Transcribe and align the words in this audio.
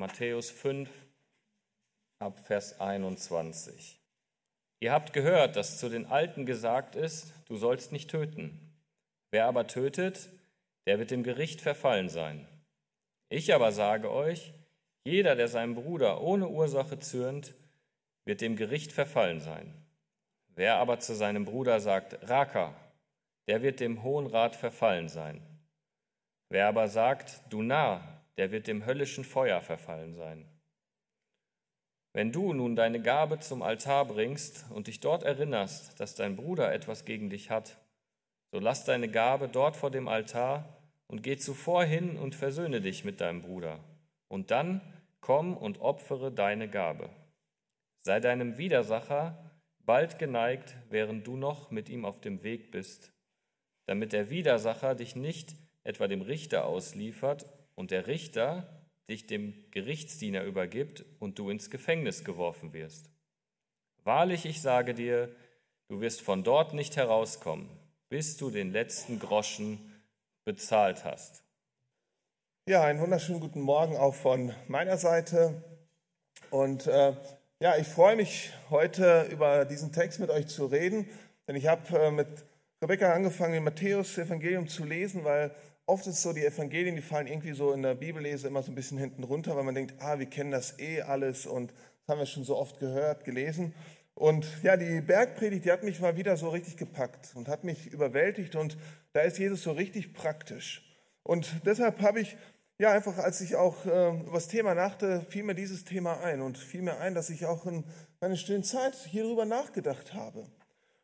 Matthäus 0.00 0.50
5 0.50 0.88
ab 2.20 2.40
Vers 2.46 2.80
21. 2.80 4.00
Ihr 4.80 4.92
habt 4.92 5.12
gehört, 5.12 5.56
dass 5.56 5.78
zu 5.78 5.90
den 5.90 6.06
Alten 6.06 6.46
gesagt 6.46 6.96
ist, 6.96 7.34
du 7.48 7.56
sollst 7.56 7.92
nicht 7.92 8.10
töten. 8.10 8.58
Wer 9.30 9.44
aber 9.44 9.66
tötet, 9.66 10.30
der 10.86 10.98
wird 10.98 11.10
dem 11.10 11.22
Gericht 11.22 11.60
verfallen 11.60 12.08
sein. 12.08 12.48
Ich 13.28 13.52
aber 13.52 13.72
sage 13.72 14.10
euch, 14.10 14.54
jeder, 15.04 15.36
der 15.36 15.48
seinem 15.48 15.74
Bruder 15.74 16.22
ohne 16.22 16.48
Ursache 16.48 16.98
zürnt, 16.98 17.52
wird 18.24 18.40
dem 18.40 18.56
Gericht 18.56 18.92
verfallen 18.92 19.40
sein. 19.40 19.70
Wer 20.54 20.76
aber 20.76 21.00
zu 21.00 21.14
seinem 21.14 21.44
Bruder 21.44 21.78
sagt, 21.78 22.26
Raka, 22.26 22.74
der 23.48 23.60
wird 23.60 23.80
dem 23.80 24.02
Hohen 24.02 24.28
Rat 24.28 24.56
verfallen 24.56 25.10
sein. 25.10 25.42
Wer 26.48 26.68
aber 26.68 26.88
sagt, 26.88 27.42
du 27.50 27.60
Narr, 27.60 28.19
der 28.40 28.52
wird 28.52 28.68
dem 28.68 28.86
höllischen 28.86 29.22
Feuer 29.22 29.60
verfallen 29.60 30.14
sein. 30.14 30.48
Wenn 32.14 32.32
du 32.32 32.54
nun 32.54 32.74
deine 32.74 33.02
Gabe 33.02 33.38
zum 33.38 33.60
Altar 33.60 34.06
bringst 34.06 34.64
und 34.70 34.86
dich 34.86 35.00
dort 35.00 35.24
erinnerst, 35.24 36.00
dass 36.00 36.14
dein 36.14 36.36
Bruder 36.36 36.72
etwas 36.72 37.04
gegen 37.04 37.28
dich 37.28 37.50
hat, 37.50 37.76
so 38.50 38.58
lass 38.58 38.86
deine 38.86 39.10
Gabe 39.10 39.50
dort 39.50 39.76
vor 39.76 39.90
dem 39.90 40.08
Altar 40.08 40.82
und 41.06 41.22
geh 41.22 41.36
zuvor 41.36 41.84
hin 41.84 42.16
und 42.16 42.34
versöhne 42.34 42.80
dich 42.80 43.04
mit 43.04 43.20
deinem 43.20 43.42
Bruder. 43.42 43.78
Und 44.28 44.50
dann 44.50 44.80
komm 45.20 45.54
und 45.54 45.82
opfere 45.82 46.32
deine 46.32 46.66
Gabe. 46.66 47.10
Sei 47.98 48.20
deinem 48.20 48.56
Widersacher 48.56 49.50
bald 49.80 50.18
geneigt, 50.18 50.76
während 50.88 51.26
du 51.26 51.36
noch 51.36 51.70
mit 51.70 51.90
ihm 51.90 52.06
auf 52.06 52.22
dem 52.22 52.42
Weg 52.42 52.70
bist, 52.70 53.12
damit 53.84 54.14
der 54.14 54.30
Widersacher 54.30 54.94
dich 54.94 55.14
nicht 55.14 55.56
etwa 55.84 56.08
dem 56.08 56.22
Richter 56.22 56.64
ausliefert 56.64 57.59
und 57.80 57.92
der 57.92 58.06
Richter 58.06 58.68
dich 59.08 59.26
dem 59.26 59.54
Gerichtsdiener 59.70 60.44
übergibt 60.44 61.02
und 61.18 61.38
du 61.38 61.48
ins 61.48 61.70
Gefängnis 61.70 62.24
geworfen 62.24 62.74
wirst. 62.74 63.08
Wahrlich, 64.04 64.44
ich 64.44 64.60
sage 64.60 64.92
dir, 64.92 65.34
du 65.88 66.02
wirst 66.02 66.20
von 66.20 66.44
dort 66.44 66.74
nicht 66.74 66.96
herauskommen, 66.96 67.70
bis 68.10 68.36
du 68.36 68.50
den 68.50 68.70
letzten 68.70 69.18
Groschen 69.18 69.78
bezahlt 70.44 71.06
hast. 71.06 71.42
Ja, 72.68 72.84
einen 72.84 73.00
wunderschönen 73.00 73.40
guten 73.40 73.62
Morgen 73.62 73.96
auch 73.96 74.14
von 74.14 74.54
meiner 74.68 74.98
Seite. 74.98 75.64
Und 76.50 76.86
äh, 76.86 77.14
ja, 77.60 77.78
ich 77.78 77.88
freue 77.88 78.16
mich 78.16 78.52
heute 78.68 79.26
über 79.32 79.64
diesen 79.64 79.90
Text 79.90 80.20
mit 80.20 80.28
euch 80.28 80.48
zu 80.48 80.66
reden, 80.66 81.08
denn 81.48 81.56
ich 81.56 81.66
habe 81.66 81.98
äh, 81.98 82.10
mit 82.10 82.28
Rebecca 82.82 83.14
angefangen, 83.14 83.54
den 83.54 83.64
Matthäus-Evangelium 83.64 84.68
zu 84.68 84.84
lesen, 84.84 85.24
weil 85.24 85.54
oft 85.90 86.06
ist 86.06 86.14
es 86.14 86.22
so, 86.22 86.32
die 86.32 86.44
Evangelien, 86.44 86.94
die 86.94 87.02
fallen 87.02 87.26
irgendwie 87.26 87.52
so 87.52 87.72
in 87.72 87.82
der 87.82 87.94
Bibellese 87.94 88.46
immer 88.46 88.62
so 88.62 88.70
ein 88.70 88.76
bisschen 88.76 88.96
hinten 88.96 89.24
runter, 89.24 89.56
weil 89.56 89.64
man 89.64 89.74
denkt, 89.74 89.94
ah, 89.98 90.18
wir 90.18 90.26
kennen 90.26 90.52
das 90.52 90.78
eh 90.78 91.02
alles 91.02 91.46
und 91.46 91.72
das 91.72 92.08
haben 92.08 92.18
wir 92.20 92.26
schon 92.26 92.44
so 92.44 92.56
oft 92.56 92.78
gehört, 92.78 93.24
gelesen. 93.24 93.74
Und 94.14 94.46
ja, 94.62 94.76
die 94.76 95.00
Bergpredigt, 95.00 95.64
die 95.64 95.72
hat 95.72 95.82
mich 95.82 96.00
mal 96.00 96.16
wieder 96.16 96.36
so 96.36 96.48
richtig 96.50 96.76
gepackt 96.76 97.32
und 97.34 97.48
hat 97.48 97.64
mich 97.64 97.86
überwältigt 97.88 98.54
und 98.54 98.76
da 99.12 99.22
ist 99.22 99.38
Jesus 99.38 99.62
so 99.62 99.72
richtig 99.72 100.14
praktisch. 100.14 100.86
Und 101.22 101.60
deshalb 101.66 102.00
habe 102.02 102.20
ich, 102.20 102.36
ja, 102.78 102.92
einfach 102.92 103.18
als 103.18 103.40
ich 103.40 103.56
auch 103.56 103.84
äh, 103.84 104.10
über 104.20 104.34
das 104.34 104.48
Thema 104.48 104.74
nachdachte, 104.74 105.26
fiel 105.28 105.42
mir 105.42 105.54
dieses 105.54 105.84
Thema 105.84 106.20
ein 106.20 106.40
und 106.40 106.56
fiel 106.56 106.82
mir 106.82 106.98
ein, 106.98 107.14
dass 107.14 107.30
ich 107.30 107.46
auch 107.46 107.66
in 107.66 107.84
meiner 108.20 108.36
stillen 108.36 108.64
Zeit 108.64 108.94
hierüber 108.94 109.44
nachgedacht 109.44 110.14
habe. 110.14 110.46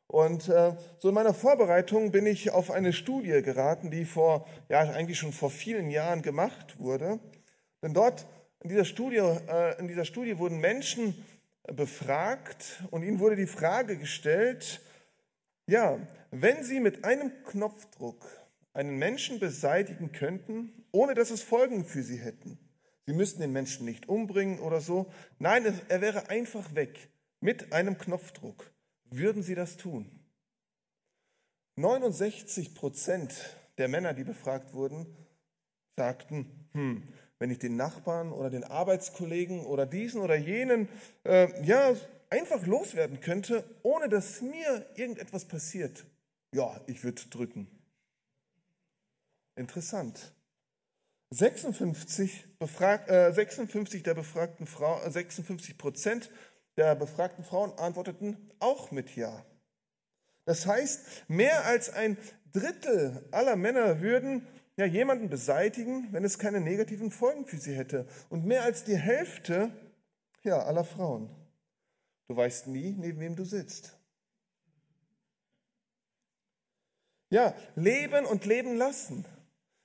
Und 0.09 0.49
äh, 0.49 0.77
so 0.99 1.09
in 1.09 1.15
meiner 1.15 1.35
Vorbereitung 1.35 2.12
bin 2.12 2.27
ich 2.27 2.51
auf 2.51 2.71
eine 2.71 2.93
Studie 2.93 3.43
geraten, 3.43 3.91
die 3.91 4.05
vor, 4.05 4.47
ja, 4.69 4.81
eigentlich 4.81 5.19
schon 5.19 5.33
vor 5.33 5.51
vielen 5.51 5.91
Jahren 5.91 6.23
gemacht 6.23 6.79
wurde. 6.79 7.19
Denn 7.83 7.93
dort 7.93 8.27
in 8.61 8.69
dieser 8.69 8.85
Studie, 8.85 9.17
äh, 9.17 9.79
in 9.79 9.89
dieser 9.89 10.05
Studie 10.05 10.39
wurden 10.39 10.59
Menschen 10.59 11.25
befragt 11.64 12.85
und 12.91 13.03
ihnen 13.03 13.19
wurde 13.19 13.36
die 13.36 13.47
Frage 13.47 13.97
gestellt, 13.97 14.80
ja, 15.67 15.98
wenn 16.30 16.63
sie 16.63 16.79
mit 16.79 17.05
einem 17.05 17.33
Knopfdruck 17.45 18.25
einen 18.73 18.98
Menschen 18.98 19.41
beseitigen 19.41 20.13
könnten, 20.13 20.85
ohne 20.92 21.14
dass 21.14 21.30
es 21.30 21.42
Folgen 21.42 21.85
für 21.85 22.03
sie 22.03 22.19
hätten. 22.19 22.59
Sie 23.07 23.13
müssten 23.13 23.41
den 23.41 23.53
Menschen 23.53 23.85
nicht 23.85 24.09
umbringen 24.09 24.61
oder 24.61 24.80
so. 24.80 25.07
Nein, 25.39 25.80
er 25.89 26.01
wäre 26.01 26.29
einfach 26.29 26.75
weg 26.75 27.09
mit 27.41 27.73
einem 27.73 27.98
Knopfdruck 27.98 28.70
würden 29.11 29.42
sie 29.42 29.55
das 29.55 29.77
tun? 29.77 30.11
69 31.77 32.74
Prozent 32.74 33.34
der 33.78 33.89
Männer, 33.89 34.14
die 34.14 34.24
befragt 34.24 34.72
wurden, 34.72 35.06
sagten, 35.96 36.68
hm, 36.72 37.02
wenn 37.39 37.50
ich 37.50 37.58
den 37.58 37.77
Nachbarn 37.77 38.33
oder 38.33 38.50
den 38.50 38.64
Arbeitskollegen 38.64 39.67
oder 39.67 39.84
diesen 39.86 40.20
oder 40.22 40.36
jenen 40.36 40.89
äh, 41.24 41.48
ja 41.64 41.94
einfach 42.30 42.67
loswerden 42.67 43.20
könnte, 43.20 43.64
ohne 43.83 44.08
dass 44.08 44.40
mir 44.40 44.86
irgendetwas 44.96 45.44
passiert, 45.44 46.06
ja, 46.55 46.80
ich 46.86 47.05
würde 47.05 47.23
drücken. 47.28 47.68
Interessant. 49.56 50.33
56, 51.30 52.58
befrag, 52.58 53.08
äh, 53.11 53.33
56 53.33 54.02
der 54.02 54.14
befragten 54.14 54.67
Frau, 54.67 54.98
56 55.08 55.77
Prozent 55.77 56.30
der 56.77 56.95
befragten 56.95 57.45
Frauen 57.45 57.73
antworteten 57.79 58.51
auch 58.59 58.91
mit 58.91 59.17
Ja. 59.17 59.45
Das 60.45 60.67
heißt, 60.67 61.29
mehr 61.29 61.64
als 61.64 61.91
ein 61.91 62.17
Drittel 62.53 63.27
aller 63.33 63.57
Männer 63.57 64.01
würden 64.01 64.47
ja 64.77 64.85
jemanden 64.85 65.29
beseitigen, 65.29 66.13
wenn 66.13 66.25
es 66.25 66.39
keine 66.39 66.61
negativen 66.61 67.11
Folgen 67.11 67.47
für 67.47 67.59
sie 67.59 67.75
hätte. 67.75 68.07
Und 68.29 68.45
mehr 68.45 68.63
als 68.63 68.85
die 68.85 68.97
Hälfte 68.97 69.70
ja, 70.45 70.63
aller 70.63 70.85
Frauen. 70.85 71.29
Du 72.29 72.36
weißt 72.36 72.69
nie, 72.69 72.92
neben 72.92 73.20
wem 73.20 73.36
du 73.36 73.45
sitzt. 73.45 73.98
Ja, 77.31 77.55
leben 77.75 78.25
und 78.25 78.45
leben 78.45 78.77
lassen. 78.77 79.25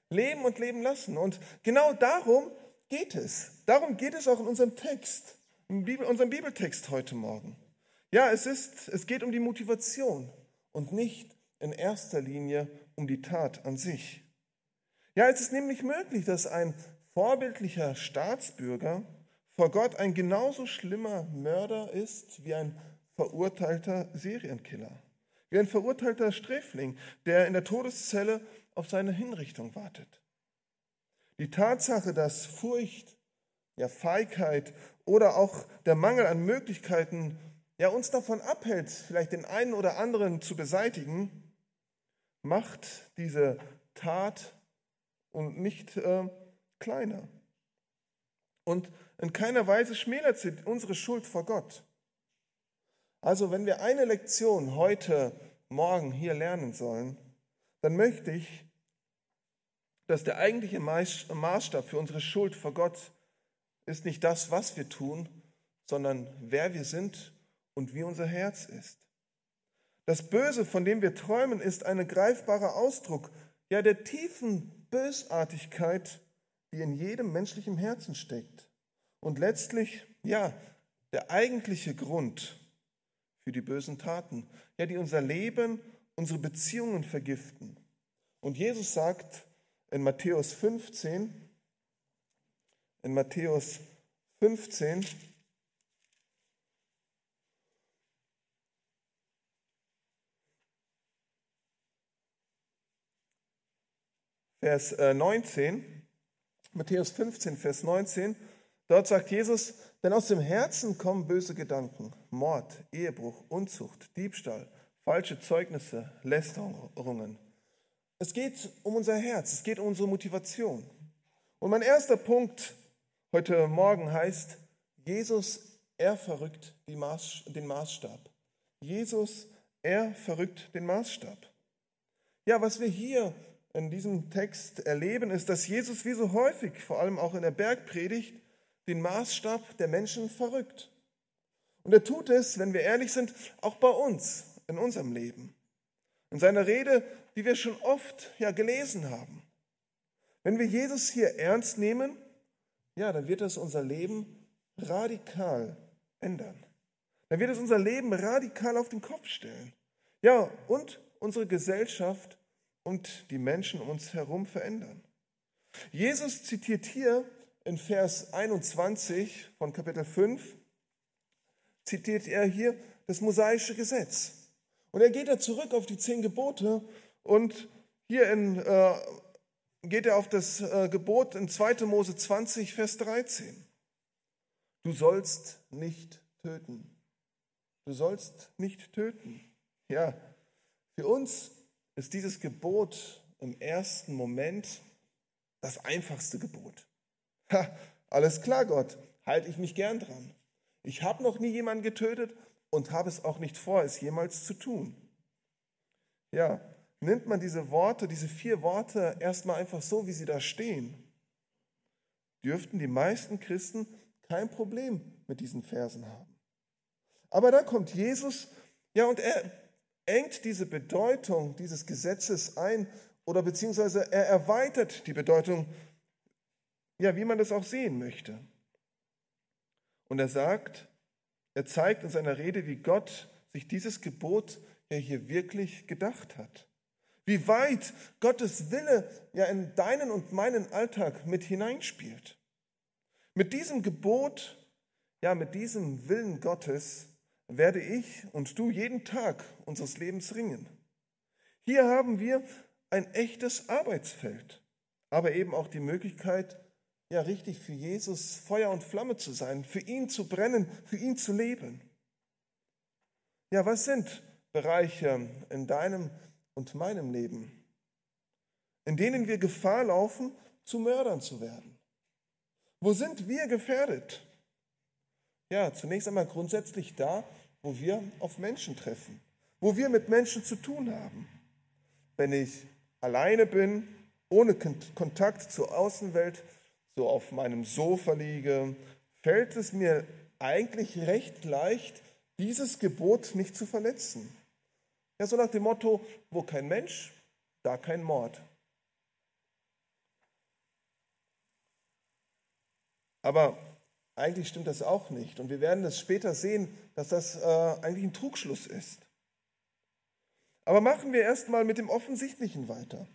Leben 0.09 0.45
und 0.45 0.59
leben 0.59 0.83
lassen. 0.83 1.17
Und 1.17 1.39
genau 1.63 1.93
darum 1.93 2.51
geht 2.89 3.15
es. 3.15 3.63
Darum 3.65 3.97
geht 3.97 4.13
es 4.13 4.27
auch 4.27 4.39
in 4.39 4.47
unserem 4.47 4.75
Text 4.75 5.40
Bibel, 5.71 6.05
unserem 6.05 6.29
Bibeltext 6.29 6.89
heute 6.89 7.15
Morgen. 7.15 7.55
Ja, 8.11 8.29
es, 8.29 8.45
ist, 8.45 8.89
es 8.89 9.07
geht 9.07 9.23
um 9.23 9.31
die 9.31 9.39
Motivation 9.39 10.29
und 10.73 10.91
nicht 10.91 11.37
in 11.59 11.71
erster 11.71 12.19
Linie 12.19 12.67
um 12.95 13.07
die 13.07 13.21
Tat 13.21 13.65
an 13.65 13.77
sich. 13.77 14.21
Ja, 15.15 15.29
es 15.29 15.39
ist 15.39 15.53
nämlich 15.53 15.81
möglich, 15.81 16.25
dass 16.25 16.45
ein 16.45 16.73
vorbildlicher 17.13 17.95
Staatsbürger 17.95 19.03
vor 19.55 19.71
Gott 19.71 19.95
ein 19.95 20.13
genauso 20.13 20.65
schlimmer 20.65 21.23
Mörder 21.31 21.91
ist 21.93 22.43
wie 22.43 22.53
ein 22.53 22.77
verurteilter 23.15 24.09
Serienkiller, 24.13 25.01
wie 25.49 25.59
ein 25.59 25.67
verurteilter 25.67 26.33
Sträfling, 26.33 26.97
der 27.25 27.47
in 27.47 27.53
der 27.53 27.63
Todeszelle 27.63 28.41
auf 28.75 28.89
seine 28.89 29.13
Hinrichtung 29.13 29.73
wartet. 29.73 30.21
Die 31.39 31.49
Tatsache, 31.49 32.13
dass 32.13 32.45
Furcht, 32.45 33.17
ja 33.81 33.89
Feigheit 33.89 34.73
oder 35.05 35.35
auch 35.35 35.65
der 35.85 35.95
Mangel 35.95 36.27
an 36.27 36.45
Möglichkeiten 36.45 37.37
ja 37.77 37.89
uns 37.89 38.11
davon 38.11 38.39
abhält, 38.41 38.89
vielleicht 38.89 39.33
den 39.33 39.43
einen 39.43 39.73
oder 39.73 39.97
anderen 39.97 40.41
zu 40.41 40.55
beseitigen, 40.55 41.51
macht 42.43 43.11
diese 43.17 43.57
Tat 43.95 44.53
und 45.31 45.57
nicht 45.57 45.97
äh, 45.97 46.29
kleiner. 46.79 47.27
Und 48.63 48.89
in 49.17 49.33
keiner 49.33 49.65
Weise 49.65 49.95
schmälert 49.95 50.37
sie 50.37 50.53
unsere 50.65 50.95
Schuld 50.95 51.25
vor 51.25 51.45
Gott. 51.45 51.83
Also 53.21 53.51
wenn 53.51 53.65
wir 53.65 53.81
eine 53.81 54.05
Lektion 54.05 54.75
heute, 54.75 55.31
morgen 55.69 56.11
hier 56.11 56.33
lernen 56.33 56.73
sollen, 56.73 57.17
dann 57.81 57.95
möchte 57.95 58.31
ich, 58.31 58.65
dass 60.07 60.23
der 60.23 60.37
eigentliche 60.37 60.79
Maßstab 60.79 61.87
für 61.87 61.97
unsere 61.97 62.21
Schuld 62.21 62.55
vor 62.55 62.73
Gott 62.73 63.11
ist 63.85 64.05
nicht 64.05 64.23
das, 64.23 64.51
was 64.51 64.77
wir 64.77 64.89
tun, 64.89 65.29
sondern 65.89 66.27
wer 66.39 66.73
wir 66.73 66.85
sind 66.85 67.33
und 67.73 67.93
wie 67.93 68.03
unser 68.03 68.25
Herz 68.25 68.65
ist. 68.65 68.99
Das 70.05 70.29
Böse, 70.29 70.65
von 70.65 70.85
dem 70.85 71.01
wir 71.01 71.15
träumen, 71.15 71.61
ist 71.61 71.85
ein 71.85 72.07
greifbarer 72.07 72.75
Ausdruck 72.75 73.31
ja 73.71 73.81
der 73.81 74.03
tiefen 74.03 74.69
Bösartigkeit, 74.91 76.19
die 76.73 76.81
in 76.81 76.93
jedem 76.93 77.31
menschlichen 77.31 77.77
Herzen 77.77 78.13
steckt. 78.13 78.67
Und 79.21 79.39
letztlich, 79.39 80.05
ja, 80.23 80.53
der 81.13 81.31
eigentliche 81.31 81.95
Grund 81.95 82.59
für 83.43 83.51
die 83.51 83.61
bösen 83.61 83.97
Taten, 83.97 84.47
ja, 84.77 84.85
die 84.85 84.97
unser 84.97 85.21
Leben, 85.21 85.79
unsere 86.15 86.39
Beziehungen 86.39 87.03
vergiften. 87.03 87.77
Und 88.41 88.57
Jesus 88.57 88.93
sagt 88.93 89.45
in 89.89 90.03
Matthäus 90.03 90.51
15, 90.51 91.40
in 93.03 93.13
Matthäus 93.13 93.79
15. 94.39 95.05
Vers 104.63 104.95
19, 104.97 105.83
äh, 105.83 106.01
Matthäus 106.73 107.09
15, 107.11 107.57
Vers 107.57 107.83
19, 107.83 108.35
Dort 108.91 109.07
sagt 109.07 109.31
Jesus, 109.31 109.73
denn 110.03 110.11
aus 110.11 110.27
dem 110.27 110.41
Herzen 110.41 110.97
kommen 110.97 111.25
böse 111.25 111.55
Gedanken, 111.55 112.11
Mord, 112.29 112.83
Ehebruch, 112.91 113.45
Unzucht, 113.47 114.17
Diebstahl, 114.17 114.67
falsche 115.05 115.39
Zeugnisse, 115.39 116.11
Lästerungen. 116.23 117.39
Es 118.19 118.33
geht 118.33 118.69
um 118.83 118.97
unser 118.97 119.15
Herz, 119.15 119.53
es 119.53 119.63
geht 119.63 119.79
um 119.79 119.87
unsere 119.87 120.09
Motivation. 120.09 120.83
Und 121.59 121.71
mein 121.71 121.83
erster 121.83 122.17
Punkt 122.17 122.73
heute 123.33 123.67
Morgen 123.67 124.11
heißt, 124.11 124.57
Jesus, 125.05 125.59
er 125.97 126.17
verrückt 126.17 126.73
Maß, 126.87 127.43
den 127.47 127.65
Maßstab. 127.65 128.29
Jesus, 128.81 129.47
er 129.81 130.13
verrückt 130.13 130.73
den 130.73 130.85
Maßstab. 130.85 131.37
Ja, 132.45 132.61
was 132.61 132.79
wir 132.79 132.87
hier 132.87 133.33
in 133.73 133.89
diesem 133.89 134.29
Text 134.29 134.85
erleben, 134.85 135.31
ist, 135.31 135.49
dass 135.49 135.67
Jesus 135.67 136.03
wie 136.05 136.13
so 136.13 136.33
häufig, 136.33 136.73
vor 136.83 136.99
allem 136.99 137.17
auch 137.19 137.33
in 137.33 137.43
der 137.43 137.51
Bergpredigt, 137.51 138.33
den 138.87 139.01
Maßstab 139.01 139.77
der 139.77 139.87
Menschen 139.87 140.29
verrückt. 140.29 140.91
Und 141.83 141.93
er 141.93 142.03
tut 142.03 142.29
es, 142.29 142.59
wenn 142.59 142.73
wir 142.73 142.81
ehrlich 142.81 143.13
sind, 143.13 143.33
auch 143.61 143.75
bei 143.75 143.89
uns, 143.89 144.45
in 144.67 144.77
unserem 144.77 145.13
Leben. 145.13 145.55
In 146.31 146.39
seiner 146.39 146.67
Rede, 146.67 147.03
die 147.35 147.45
wir 147.45 147.55
schon 147.55 147.75
oft 147.81 148.31
ja 148.39 148.51
gelesen 148.51 149.09
haben. 149.09 149.41
Wenn 150.43 150.59
wir 150.59 150.65
Jesus 150.65 151.09
hier 151.09 151.39
ernst 151.39 151.77
nehmen, 151.77 152.17
ja, 153.01 153.11
dann 153.11 153.27
wird 153.27 153.41
es 153.41 153.57
unser 153.57 153.83
Leben 153.83 154.47
radikal 154.77 155.75
ändern. 156.19 156.63
Dann 157.29 157.39
wird 157.39 157.49
es 157.49 157.57
unser 157.57 157.79
Leben 157.79 158.13
radikal 158.13 158.77
auf 158.77 158.89
den 158.89 159.01
Kopf 159.01 159.25
stellen. 159.25 159.73
Ja, 160.21 160.51
und 160.67 161.01
unsere 161.19 161.47
Gesellschaft 161.47 162.37
und 162.83 163.25
die 163.31 163.39
Menschen 163.39 163.81
um 163.81 163.89
uns 163.89 164.13
herum 164.13 164.45
verändern. 164.45 165.01
Jesus 165.91 166.43
zitiert 166.43 166.85
hier 166.85 167.25
in 167.63 167.79
Vers 167.79 168.33
21 168.33 169.49
von 169.57 169.73
Kapitel 169.73 170.05
5 170.05 170.57
zitiert 171.85 172.27
er 172.27 172.45
hier 172.45 172.75
das 173.07 173.19
mosaische 173.19 173.73
Gesetz. 173.73 174.47
Und 174.91 175.01
er 175.01 175.09
geht 175.09 175.27
da 175.27 175.39
zurück 175.39 175.73
auf 175.73 175.87
die 175.87 175.97
zehn 175.97 176.21
Gebote 176.21 176.83
und 177.23 177.67
hier 178.07 178.31
in, 178.31 178.59
äh, 178.59 178.93
geht 179.83 180.05
er 180.05 180.17
auf 180.17 180.29
das 180.29 180.61
äh, 180.61 180.89
Gebot 180.89 181.35
in 181.35 181.49
2. 181.49 181.85
Mose 181.85 182.15
20, 182.15 182.73
Vers 182.73 182.97
13. 182.97 183.65
Du 184.83 184.93
sollst 184.93 185.59
nicht 185.71 186.21
töten. 186.43 187.01
Du 187.85 187.93
sollst 187.93 188.51
nicht 188.57 188.93
töten. 188.93 189.41
Ja, 189.89 190.15
für 190.97 191.07
uns 191.07 191.51
ist 191.95 192.13
dieses 192.13 192.39
Gebot 192.39 193.23
im 193.39 193.59
ersten 193.59 194.13
Moment 194.13 194.81
das 195.61 195.83
einfachste 195.85 196.39
Gebot. 196.39 196.87
Ha, 197.51 197.75
alles 198.09 198.41
klar, 198.41 198.65
Gott, 198.65 198.97
halte 199.25 199.49
ich 199.49 199.57
mich 199.57 199.75
gern 199.75 199.99
dran. 199.99 200.35
Ich 200.83 201.03
habe 201.03 201.23
noch 201.23 201.39
nie 201.39 201.51
jemanden 201.51 201.83
getötet 201.83 202.35
und 202.69 202.91
habe 202.91 203.09
es 203.09 203.23
auch 203.23 203.39
nicht 203.39 203.57
vor, 203.57 203.83
es 203.83 203.99
jemals 203.99 204.45
zu 204.45 204.53
tun. 204.53 204.95
Ja, 206.33 206.61
nimmt 207.01 207.27
man 207.27 207.39
diese 207.39 207.69
Worte, 207.71 208.07
diese 208.07 208.27
vier 208.27 208.61
Worte 208.61 209.17
erstmal 209.19 209.59
einfach 209.59 209.81
so, 209.81 210.07
wie 210.07 210.13
sie 210.13 210.25
da 210.25 210.39
stehen, 210.39 211.11
dürften 212.45 212.79
die 212.79 212.87
meisten 212.87 213.39
Christen 213.39 213.87
kein 214.29 214.49
Problem 214.49 215.01
mit 215.27 215.39
diesen 215.39 215.63
Versen 215.63 216.07
haben. 216.07 216.35
Aber 217.29 217.51
dann 217.51 217.65
kommt 217.65 217.93
Jesus, 217.93 218.49
ja, 218.95 219.05
und 219.05 219.19
er 219.19 219.51
engt 220.05 220.45
diese 220.45 220.65
Bedeutung 220.65 221.55
dieses 221.55 221.85
Gesetzes 221.85 222.57
ein 222.57 222.87
oder 223.25 223.41
beziehungsweise 223.43 224.11
er 224.11 224.25
erweitert 224.27 225.05
die 225.07 225.13
Bedeutung 225.13 225.67
ja, 227.01 227.15
wie 227.15 227.25
man 227.25 227.37
das 227.37 227.51
auch 227.51 227.63
sehen 227.63 227.97
möchte. 227.97 228.39
Und 230.07 230.19
er 230.19 230.27
sagt, 230.27 230.87
er 231.55 231.65
zeigt 231.65 232.03
in 232.03 232.09
seiner 232.09 232.37
Rede, 232.37 232.67
wie 232.67 232.75
Gott 232.75 233.29
sich 233.53 233.67
dieses 233.67 234.01
Gebot 234.01 234.59
ja 234.91 234.97
hier 234.97 235.27
wirklich 235.27 235.87
gedacht 235.87 236.37
hat. 236.37 236.70
Wie 237.25 237.47
weit 237.47 237.93
Gottes 238.19 238.71
Wille 238.71 239.09
ja 239.33 239.45
in 239.45 239.73
deinen 239.75 240.11
und 240.11 240.31
meinen 240.31 240.71
Alltag 240.73 241.25
mit 241.27 241.43
hineinspielt. 241.43 242.37
Mit 243.35 243.53
diesem 243.53 243.81
Gebot, 243.83 244.57
ja, 245.23 245.35
mit 245.35 245.53
diesem 245.55 246.09
Willen 246.09 246.41
Gottes 246.41 247.07
werde 247.47 247.81
ich 247.81 248.25
und 248.33 248.57
du 248.57 248.69
jeden 248.69 249.05
Tag 249.05 249.43
unseres 249.65 249.97
Lebens 249.97 250.35
ringen. 250.35 250.67
Hier 251.65 251.85
haben 251.85 252.19
wir 252.19 252.43
ein 252.89 253.13
echtes 253.13 253.69
Arbeitsfeld, 253.69 254.61
aber 255.09 255.33
eben 255.33 255.53
auch 255.53 255.67
die 255.67 255.79
Möglichkeit, 255.79 256.59
ja 257.09 257.21
richtig 257.21 257.59
für 257.59 257.73
Jesus 257.73 258.35
Feuer 258.35 258.71
und 258.71 258.83
Flamme 258.83 259.17
zu 259.17 259.31
sein, 259.31 259.63
für 259.63 259.79
ihn 259.79 260.09
zu 260.09 260.27
brennen, 260.27 260.69
für 260.85 260.97
ihn 260.97 261.17
zu 261.17 261.33
leben. 261.33 261.81
Ja, 263.51 263.65
was 263.65 263.85
sind 263.85 264.23
Bereiche 264.53 265.29
in 265.49 265.67
deinem 265.67 266.09
und 266.61 266.75
meinem 266.75 267.11
Leben, 267.11 267.51
in 268.85 268.95
denen 268.95 269.27
wir 269.27 269.39
Gefahr 269.39 269.83
laufen, 269.83 270.31
zu 270.63 270.77
Mördern 270.77 271.19
zu 271.19 271.41
werden? 271.41 271.79
Wo 272.79 272.93
sind 272.93 273.27
wir 273.27 273.47
gefährdet? 273.47 274.23
Ja, 275.49 275.73
zunächst 275.73 276.07
einmal 276.07 276.27
grundsätzlich 276.27 276.93
da, 276.93 277.23
wo 277.63 277.79
wir 277.79 278.03
auf 278.19 278.37
Menschen 278.37 278.75
treffen, 278.75 279.19
wo 279.59 279.75
wir 279.75 279.89
mit 279.89 280.07
Menschen 280.07 280.43
zu 280.43 280.55
tun 280.55 280.93
haben. 280.93 281.27
Wenn 282.17 282.31
ich 282.31 282.67
alleine 282.99 283.47
bin, 283.47 283.87
ohne 284.29 284.53
Kontakt 284.93 285.51
zur 285.51 285.75
Außenwelt, 285.75 286.43
so 286.95 287.09
auf 287.09 287.31
meinem 287.31 287.65
Sofa 287.65 288.13
liege, 288.13 288.75
fällt 289.23 289.55
es 289.55 289.73
mir 289.73 290.05
eigentlich 290.37 290.95
recht 290.99 291.43
leicht, 291.43 292.03
dieses 292.37 292.77
Gebot 292.77 293.33
nicht 293.33 293.55
zu 293.55 293.65
verletzen. 293.65 294.31
Ja, 295.21 295.27
so 295.27 295.37
nach 295.37 295.51
dem 295.51 295.61
Motto, 295.61 296.03
wo 296.31 296.41
kein 296.41 296.67
Mensch, 296.67 297.13
da 297.63 297.77
kein 297.77 298.01
Mord. 298.01 298.41
Aber 303.21 303.55
eigentlich 304.15 304.47
stimmt 304.47 304.65
das 304.65 304.81
auch 304.81 305.11
nicht. 305.11 305.39
Und 305.39 305.49
wir 305.49 305.61
werden 305.61 305.85
es 305.85 305.99
später 305.99 306.33
sehen, 306.33 306.75
dass 306.95 307.09
das 307.09 307.35
äh, 307.35 307.45
eigentlich 307.83 308.03
ein 308.03 308.13
Trugschluss 308.13 308.65
ist. 308.65 309.05
Aber 310.65 310.81
machen 310.81 311.13
wir 311.13 311.21
erstmal 311.21 311.63
mit 311.65 311.77
dem 311.77 311.89
Offensichtlichen 311.89 312.67
weiter. 312.67 313.07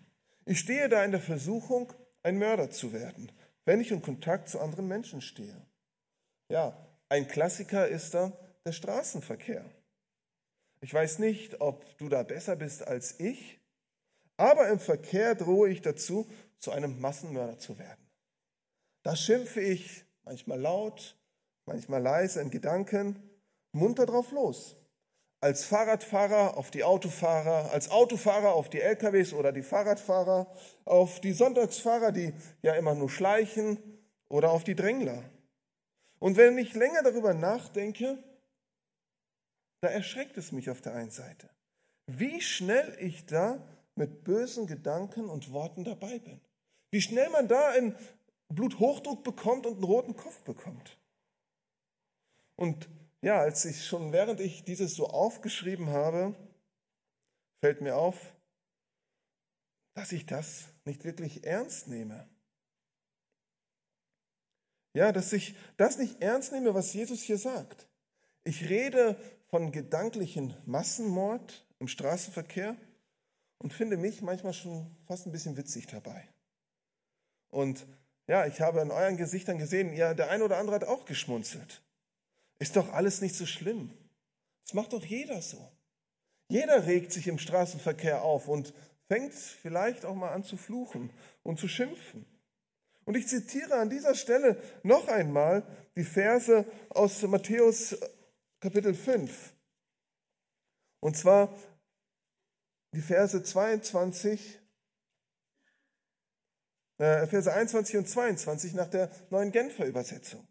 Ich 0.45 0.61
stehe 0.61 0.89
da 0.89 1.05
in 1.05 1.11
der 1.11 1.21
Versuchung, 1.21 1.93
ein 2.23 2.39
Mörder 2.39 2.71
zu 2.71 2.93
werden 2.93 3.31
wenn 3.67 3.81
ich 3.81 3.91
in 3.91 4.01
Kontakt 4.01 4.49
zu 4.49 4.61
anderen 4.61 4.89
Menschen 4.89 5.21
stehe. 5.21 5.61
Ja, 6.49 6.75
ein 7.09 7.29
Klassiker 7.29 7.87
ist 7.87 8.15
da 8.15 8.33
der 8.65 8.73
Straßenverkehr. 8.73 9.65
Ich 10.87 10.95
weiß 10.95 11.19
nicht, 11.19 11.61
ob 11.61 11.99
du 11.99 12.09
da 12.09 12.23
besser 12.23 12.55
bist 12.55 12.87
als 12.87 13.19
ich, 13.19 13.59
aber 14.37 14.69
im 14.69 14.79
Verkehr 14.79 15.35
drohe 15.35 15.69
ich 15.69 15.83
dazu, 15.83 16.31
zu 16.61 16.71
einem 16.71 17.01
Massenmörder 17.01 17.59
zu 17.59 17.77
werden. 17.77 18.09
Da 19.03 19.17
schimpfe 19.17 19.61
ich 19.61 20.05
manchmal 20.23 20.61
laut, 20.61 21.17
manchmal 21.65 22.01
leise 22.01 22.41
in 22.41 22.51
Gedanken, 22.51 23.21
munter 23.73 24.07
drauf 24.07 24.31
los 24.31 24.77
als 25.41 25.65
Fahrradfahrer 25.65 26.57
auf 26.57 26.71
die 26.71 26.85
Autofahrer, 26.85 27.73
als 27.73 27.91
Autofahrer 27.91 28.55
auf 28.55 28.71
die 28.71 28.81
LKWs 28.81 29.33
oder 29.33 29.51
die 29.51 29.65
Fahrradfahrer, 29.65 30.47
auf 30.85 31.21
die 31.21 31.33
Sonntagsfahrer, 31.33 32.13
die 32.13 32.33
ja 32.63 32.75
immer 32.75 32.95
nur 32.95 33.11
schleichen 33.11 33.79
oder 34.29 34.53
auf 34.53 34.63
die 34.63 34.77
Drängler. 34.77 35.25
Und 36.21 36.37
wenn 36.37 36.57
ich 36.59 36.75
länger 36.75 37.03
darüber 37.03 37.35
nachdenke, 37.35 38.23
da 39.87 39.93
erschreckt 39.93 40.37
es 40.37 40.51
mich 40.51 40.69
auf 40.69 40.81
der 40.81 40.97
einen 40.97 41.13
Seite, 41.13 41.49
wie 42.07 42.41
schnell 42.41 42.97
ich 42.99 43.25
da 43.25 43.65
mit 43.95 44.25
bösen 44.25 44.67
Gedanken 44.67 45.31
und 45.31 45.53
Worten 45.53 45.85
dabei 45.85 46.19
bin. 46.19 46.41
Wie 46.91 47.01
schnell 47.01 47.31
man 47.31 47.47
da 47.47 47.69
einen 47.69 47.97
Bluthochdruck 48.49 49.23
bekommt 49.23 49.65
und 49.65 49.75
einen 49.75 49.85
roten 49.85 50.17
Kopf 50.17 50.43
bekommt. 50.43 50.99
Und 52.57 52.89
ja, 53.23 53.39
als 53.39 53.65
ich 53.65 53.87
schon 53.87 54.13
während 54.13 54.41
ich 54.41 54.65
dieses 54.65 54.97
so 54.97 55.07
aufgeschrieben 55.07 55.91
habe, 55.91 56.35
fällt 57.61 57.81
mir 57.81 57.97
auf, 57.97 58.35
dass 59.95 60.11
ich 60.11 60.27
das 60.27 60.65
nicht 60.85 61.05
wirklich 61.05 61.45
ernst 61.45 61.87
nehme. 61.87 62.29
Ja, 64.95 65.13
dass 65.13 65.33
ich 65.33 65.55
das 65.77 65.97
nicht 65.97 66.21
ernst 66.21 66.51
nehme, 66.51 66.75
was 66.75 66.93
Jesus 66.93 67.23
hier 67.23 67.39
sagt. 67.39 67.87
Ich 68.43 68.69
rede 68.69 69.17
von 69.49 69.73
gedanklichen 69.73 70.57
Massenmord 70.67 71.67
im 71.79 71.89
Straßenverkehr 71.89 72.77
und 73.59 73.73
finde 73.73 73.97
mich 73.97 74.23
manchmal 74.23 74.53
schon 74.53 74.95
fast 75.07 75.27
ein 75.27 75.33
bisschen 75.33 75.57
witzig 75.57 75.87
dabei. 75.87 76.29
Und 77.49 77.87
ja, 78.27 78.47
ich 78.47 78.61
habe 78.61 78.81
in 78.81 78.91
euren 78.91 79.17
Gesichtern 79.17 79.59
gesehen, 79.59 79.95
ja, 79.95 80.15
der 80.15 80.31
eine 80.31 80.45
oder 80.45 80.59
andere 80.59 80.77
hat 80.77 80.85
auch 80.85 81.05
geschmunzelt. 81.05 81.83
Ist 82.59 82.77
doch 82.77 82.93
alles 82.93 83.21
nicht 83.21 83.35
so 83.35 83.47
schlimm. 83.47 83.93
Das 84.65 84.75
macht 84.75 84.93
doch 84.93 85.05
jeder 85.05 85.41
so. 85.43 85.71
Jeder 86.49 86.87
regt 86.87 87.13
sich 87.13 87.29
im 87.29 87.39
Straßenverkehr 87.39 88.23
auf 88.23 88.49
und 88.49 88.75
fängt 89.09 89.33
vielleicht 89.33 90.05
auch 90.05 90.15
mal 90.15 90.31
an 90.31 90.45
zu 90.45 90.57
fluchen 90.57 91.11
und 91.43 91.59
zu 91.59 91.69
schimpfen. 91.69 92.27
Und 93.05 93.17
ich 93.17 93.29
zitiere 93.29 93.77
an 93.77 93.91
dieser 93.91 94.17
Stelle 94.17 94.61
noch 94.83 95.07
einmal 95.07 95.63
die 95.95 96.05
Verse 96.05 96.67
aus 96.89 97.23
Matthäus 97.23 97.97
Kapitel 98.61 98.95
5. 98.95 99.55
Und 101.01 101.17
zwar 101.17 101.55
die 102.93 103.03
Verse 103.03 103.43
22, 103.43 104.59
äh, 106.99 107.27
Verse 107.27 107.53
21 107.53 107.97
und 107.99 108.09
22 108.09 108.75
nach 108.75 108.89
der 108.89 109.11
neuen 109.31 109.53
Genfer 109.53 109.87
Übersetzung. 109.87 110.47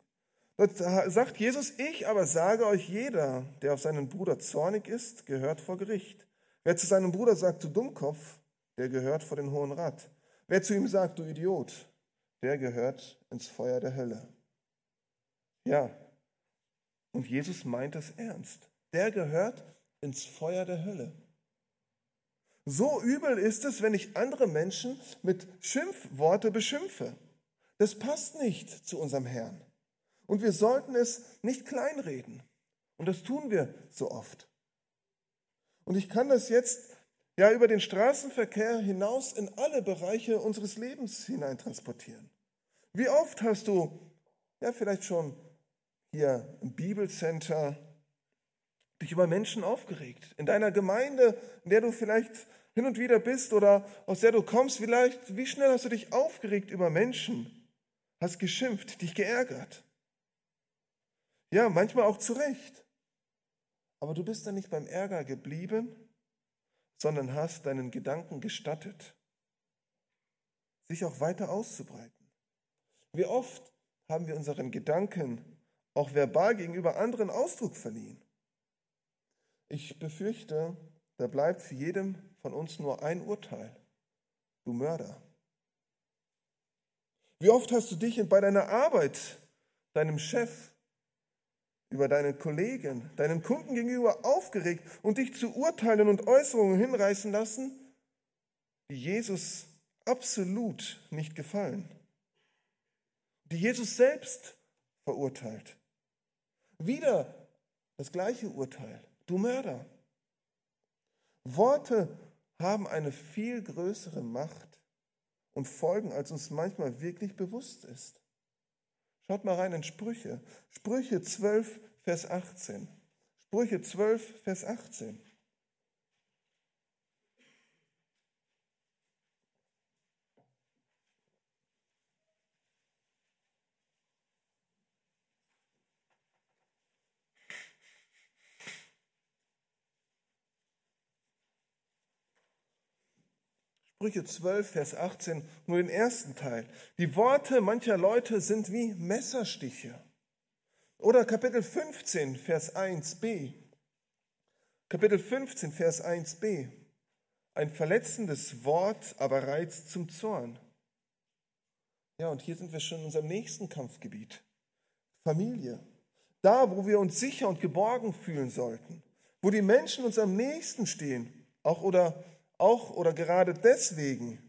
Dort 0.57 0.77
sagt 0.77 1.37
Jesus, 1.37 1.73
ich 1.79 2.07
aber 2.07 2.25
sage 2.25 2.65
euch, 2.65 2.87
jeder, 2.87 3.41
der 3.61 3.73
auf 3.73 3.81
seinen 3.81 4.07
Bruder 4.07 4.39
zornig 4.39 4.87
ist, 4.87 5.25
gehört 5.25 5.59
vor 5.59 5.77
Gericht. 5.77 6.25
Wer 6.63 6.77
zu 6.77 6.87
seinem 6.87 7.11
Bruder 7.11 7.35
sagt, 7.35 7.63
du 7.63 7.67
Dummkopf, 7.67 8.39
der 8.77 8.87
gehört 8.87 9.23
vor 9.23 9.35
den 9.35 9.51
Hohen 9.51 9.73
Rat. 9.73 10.09
Wer 10.47 10.63
zu 10.63 10.73
ihm 10.73 10.87
sagt, 10.87 11.19
du 11.19 11.23
Idiot, 11.23 11.73
der 12.41 12.57
gehört 12.57 13.19
ins 13.29 13.47
Feuer 13.47 13.81
der 13.81 13.95
Hölle. 13.95 14.27
Ja, 15.65 15.89
und 17.15 17.27
Jesus 17.29 17.63
meint 17.63 17.95
es 17.95 18.11
ernst. 18.17 18.69
Der 18.91 19.09
gehört 19.09 19.63
ins 20.01 20.25
Feuer 20.25 20.65
der 20.65 20.83
Hölle. 20.83 21.13
So 22.65 23.01
übel 23.01 23.37
ist 23.37 23.63
es, 23.63 23.81
wenn 23.81 23.93
ich 23.93 24.17
andere 24.17 24.47
Menschen 24.47 24.99
mit 25.23 25.47
Schimpfworte 25.61 26.51
beschimpfe. 26.51 27.15
Das 27.77 27.97
passt 27.97 28.35
nicht 28.41 28.69
zu 28.69 28.99
unserem 28.99 29.25
Herrn. 29.25 29.61
Und 30.25 30.41
wir 30.41 30.51
sollten 30.51 30.93
es 30.95 31.23
nicht 31.41 31.65
kleinreden. 31.65 32.43
Und 32.97 33.07
das 33.07 33.23
tun 33.23 33.49
wir 33.49 33.73
so 33.91 34.11
oft. 34.11 34.49
Und 35.85 35.95
ich 35.95 36.09
kann 36.09 36.27
das 36.27 36.49
jetzt 36.49 36.97
ja 37.37 37.51
über 37.51 37.69
den 37.69 37.79
Straßenverkehr 37.79 38.79
hinaus 38.79 39.31
in 39.31 39.49
alle 39.57 39.81
Bereiche 39.81 40.39
unseres 40.39 40.75
Lebens 40.77 41.25
hineintransportieren. 41.25 42.29
Wie 42.91 43.07
oft 43.07 43.41
hast 43.41 43.69
du 43.69 43.99
ja 44.59 44.73
vielleicht 44.73 45.05
schon 45.05 45.33
hier 46.15 46.57
im 46.61 46.73
Bibelcenter 46.73 47.77
dich 49.01 49.11
über 49.11 49.27
Menschen 49.27 49.63
aufgeregt? 49.63 50.33
In 50.37 50.45
deiner 50.45 50.71
Gemeinde, 50.71 51.39
in 51.63 51.69
der 51.69 51.81
du 51.81 51.91
vielleicht 51.91 52.47
hin 52.73 52.85
und 52.85 52.97
wieder 52.97 53.19
bist 53.19 53.53
oder 53.53 53.85
aus 54.05 54.21
der 54.21 54.31
du 54.31 54.41
kommst, 54.41 54.77
vielleicht, 54.77 55.35
wie 55.35 55.45
schnell 55.45 55.71
hast 55.71 55.85
du 55.85 55.89
dich 55.89 56.13
aufgeregt 56.13 56.71
über 56.71 56.89
Menschen? 56.89 57.69
Hast 58.21 58.39
geschimpft, 58.39 59.01
dich 59.01 59.13
geärgert? 59.13 59.83
Ja, 61.53 61.69
manchmal 61.69 62.05
auch 62.05 62.17
zu 62.17 62.33
Recht. 62.33 62.85
Aber 64.01 64.13
du 64.13 64.23
bist 64.23 64.47
dann 64.47 64.55
nicht 64.55 64.69
beim 64.69 64.87
Ärger 64.87 65.23
geblieben, 65.23 66.09
sondern 67.01 67.33
hast 67.33 67.65
deinen 67.65 67.91
Gedanken 67.91 68.39
gestattet, 68.39 69.15
sich 70.89 71.03
auch 71.03 71.19
weiter 71.19 71.49
auszubreiten. 71.49 72.31
Wie 73.13 73.25
oft 73.25 73.73
haben 74.09 74.27
wir 74.27 74.35
unseren 74.35 74.71
Gedanken 74.71 75.54
auch 75.95 76.13
verbal 76.13 76.55
gegenüber 76.55 76.97
anderen 76.97 77.29
Ausdruck 77.29 77.75
verliehen? 77.75 78.21
Ich 79.69 79.97
befürchte, 79.97 80.77
da 81.17 81.27
bleibt 81.27 81.61
für 81.61 81.75
jedem 81.75 82.15
von 82.41 82.53
uns 82.53 82.77
nur 82.77 83.01
ein 83.01 83.21
Urteil. 83.21 83.75
Du 84.65 84.73
Mörder. 84.73 85.21
Wie 87.39 87.49
oft 87.49 87.71
hast 87.71 87.91
du 87.91 87.95
dich 87.95 88.21
bei 88.29 88.41
deiner 88.41 88.69
Arbeit, 88.69 89.39
deinem 89.93 90.19
Chef, 90.19 90.71
über 91.91 92.07
deine 92.07 92.33
Kollegen, 92.33 93.09
deinen 93.15 93.41
Kunden 93.41 93.75
gegenüber 93.75 94.25
aufgeregt 94.25 94.83
und 95.01 95.17
dich 95.17 95.33
zu 95.33 95.55
Urteilen 95.55 96.07
und 96.07 96.27
Äußerungen 96.27 96.77
hinreißen 96.77 97.31
lassen, 97.31 97.71
die 98.91 98.95
Jesus 99.01 99.65
absolut 100.05 100.99
nicht 101.09 101.35
gefallen, 101.35 101.89
die 103.51 103.57
Jesus 103.57 103.95
selbst 103.95 104.57
verurteilt. 105.05 105.77
Wieder 106.79 107.33
das 107.97 108.11
gleiche 108.11 108.49
Urteil, 108.49 109.01
du 109.25 109.37
Mörder. 109.37 109.85
Worte 111.43 112.17
haben 112.59 112.87
eine 112.87 113.11
viel 113.11 113.61
größere 113.61 114.21
Macht 114.21 114.79
und 115.53 115.65
Folgen, 115.65 116.11
als 116.11 116.31
uns 116.31 116.49
manchmal 116.49 117.01
wirklich 117.01 117.35
bewusst 117.35 117.85
ist. 117.85 118.21
Schaut 119.27 119.45
mal 119.45 119.55
rein 119.55 119.73
in 119.73 119.83
Sprüche. 119.83 120.41
Sprüche 120.69 121.21
12, 121.21 121.79
Vers 122.03 122.29
18. 122.29 122.87
Sprüche 123.39 123.81
12, 123.81 124.41
Vers 124.43 124.65
18. 124.65 125.19
Sprüche 143.95 144.25
12, 144.25 144.69
Vers 144.69 144.93
18, 144.93 145.47
nur 145.67 145.77
den 145.77 145.87
ersten 145.87 146.35
Teil. 146.35 146.67
Die 146.97 147.15
Worte 147.15 147.61
mancher 147.61 147.97
Leute 147.97 148.41
sind 148.41 148.69
wie 148.69 148.93
Messerstiche. 148.93 149.97
Oder 150.97 151.23
Kapitel 151.23 151.63
15, 151.63 152.35
Vers 152.35 152.75
1b. 152.75 153.53
Kapitel 154.89 155.17
15, 155.17 155.71
Vers 155.71 156.03
1b. 156.03 156.67
Ein 157.53 157.69
verletzendes 157.69 158.65
Wort 158.65 159.15
aber 159.17 159.47
reizt 159.47 159.89
zum 159.89 160.09
Zorn. 160.09 160.59
Ja, 162.19 162.27
und 162.27 162.41
hier 162.41 162.57
sind 162.57 162.73
wir 162.73 162.81
schon 162.81 162.99
in 162.99 163.05
unserem 163.05 163.27
nächsten 163.27 163.69
Kampfgebiet. 163.69 164.43
Familie. 165.23 165.79
Da, 166.41 166.69
wo 166.69 166.85
wir 166.85 166.99
uns 166.99 167.17
sicher 167.17 167.47
und 167.47 167.61
geborgen 167.61 168.13
fühlen 168.13 168.49
sollten. 168.49 169.01
Wo 169.41 169.51
die 169.51 169.61
Menschen 169.61 170.03
uns 170.03 170.19
am 170.19 170.35
nächsten 170.35 170.85
stehen. 170.85 171.47
Auch 171.63 171.81
oder 171.81 172.23
auch 172.57 172.91
oder 172.91 173.13
gerade 173.13 173.53
deswegen, 173.53 174.39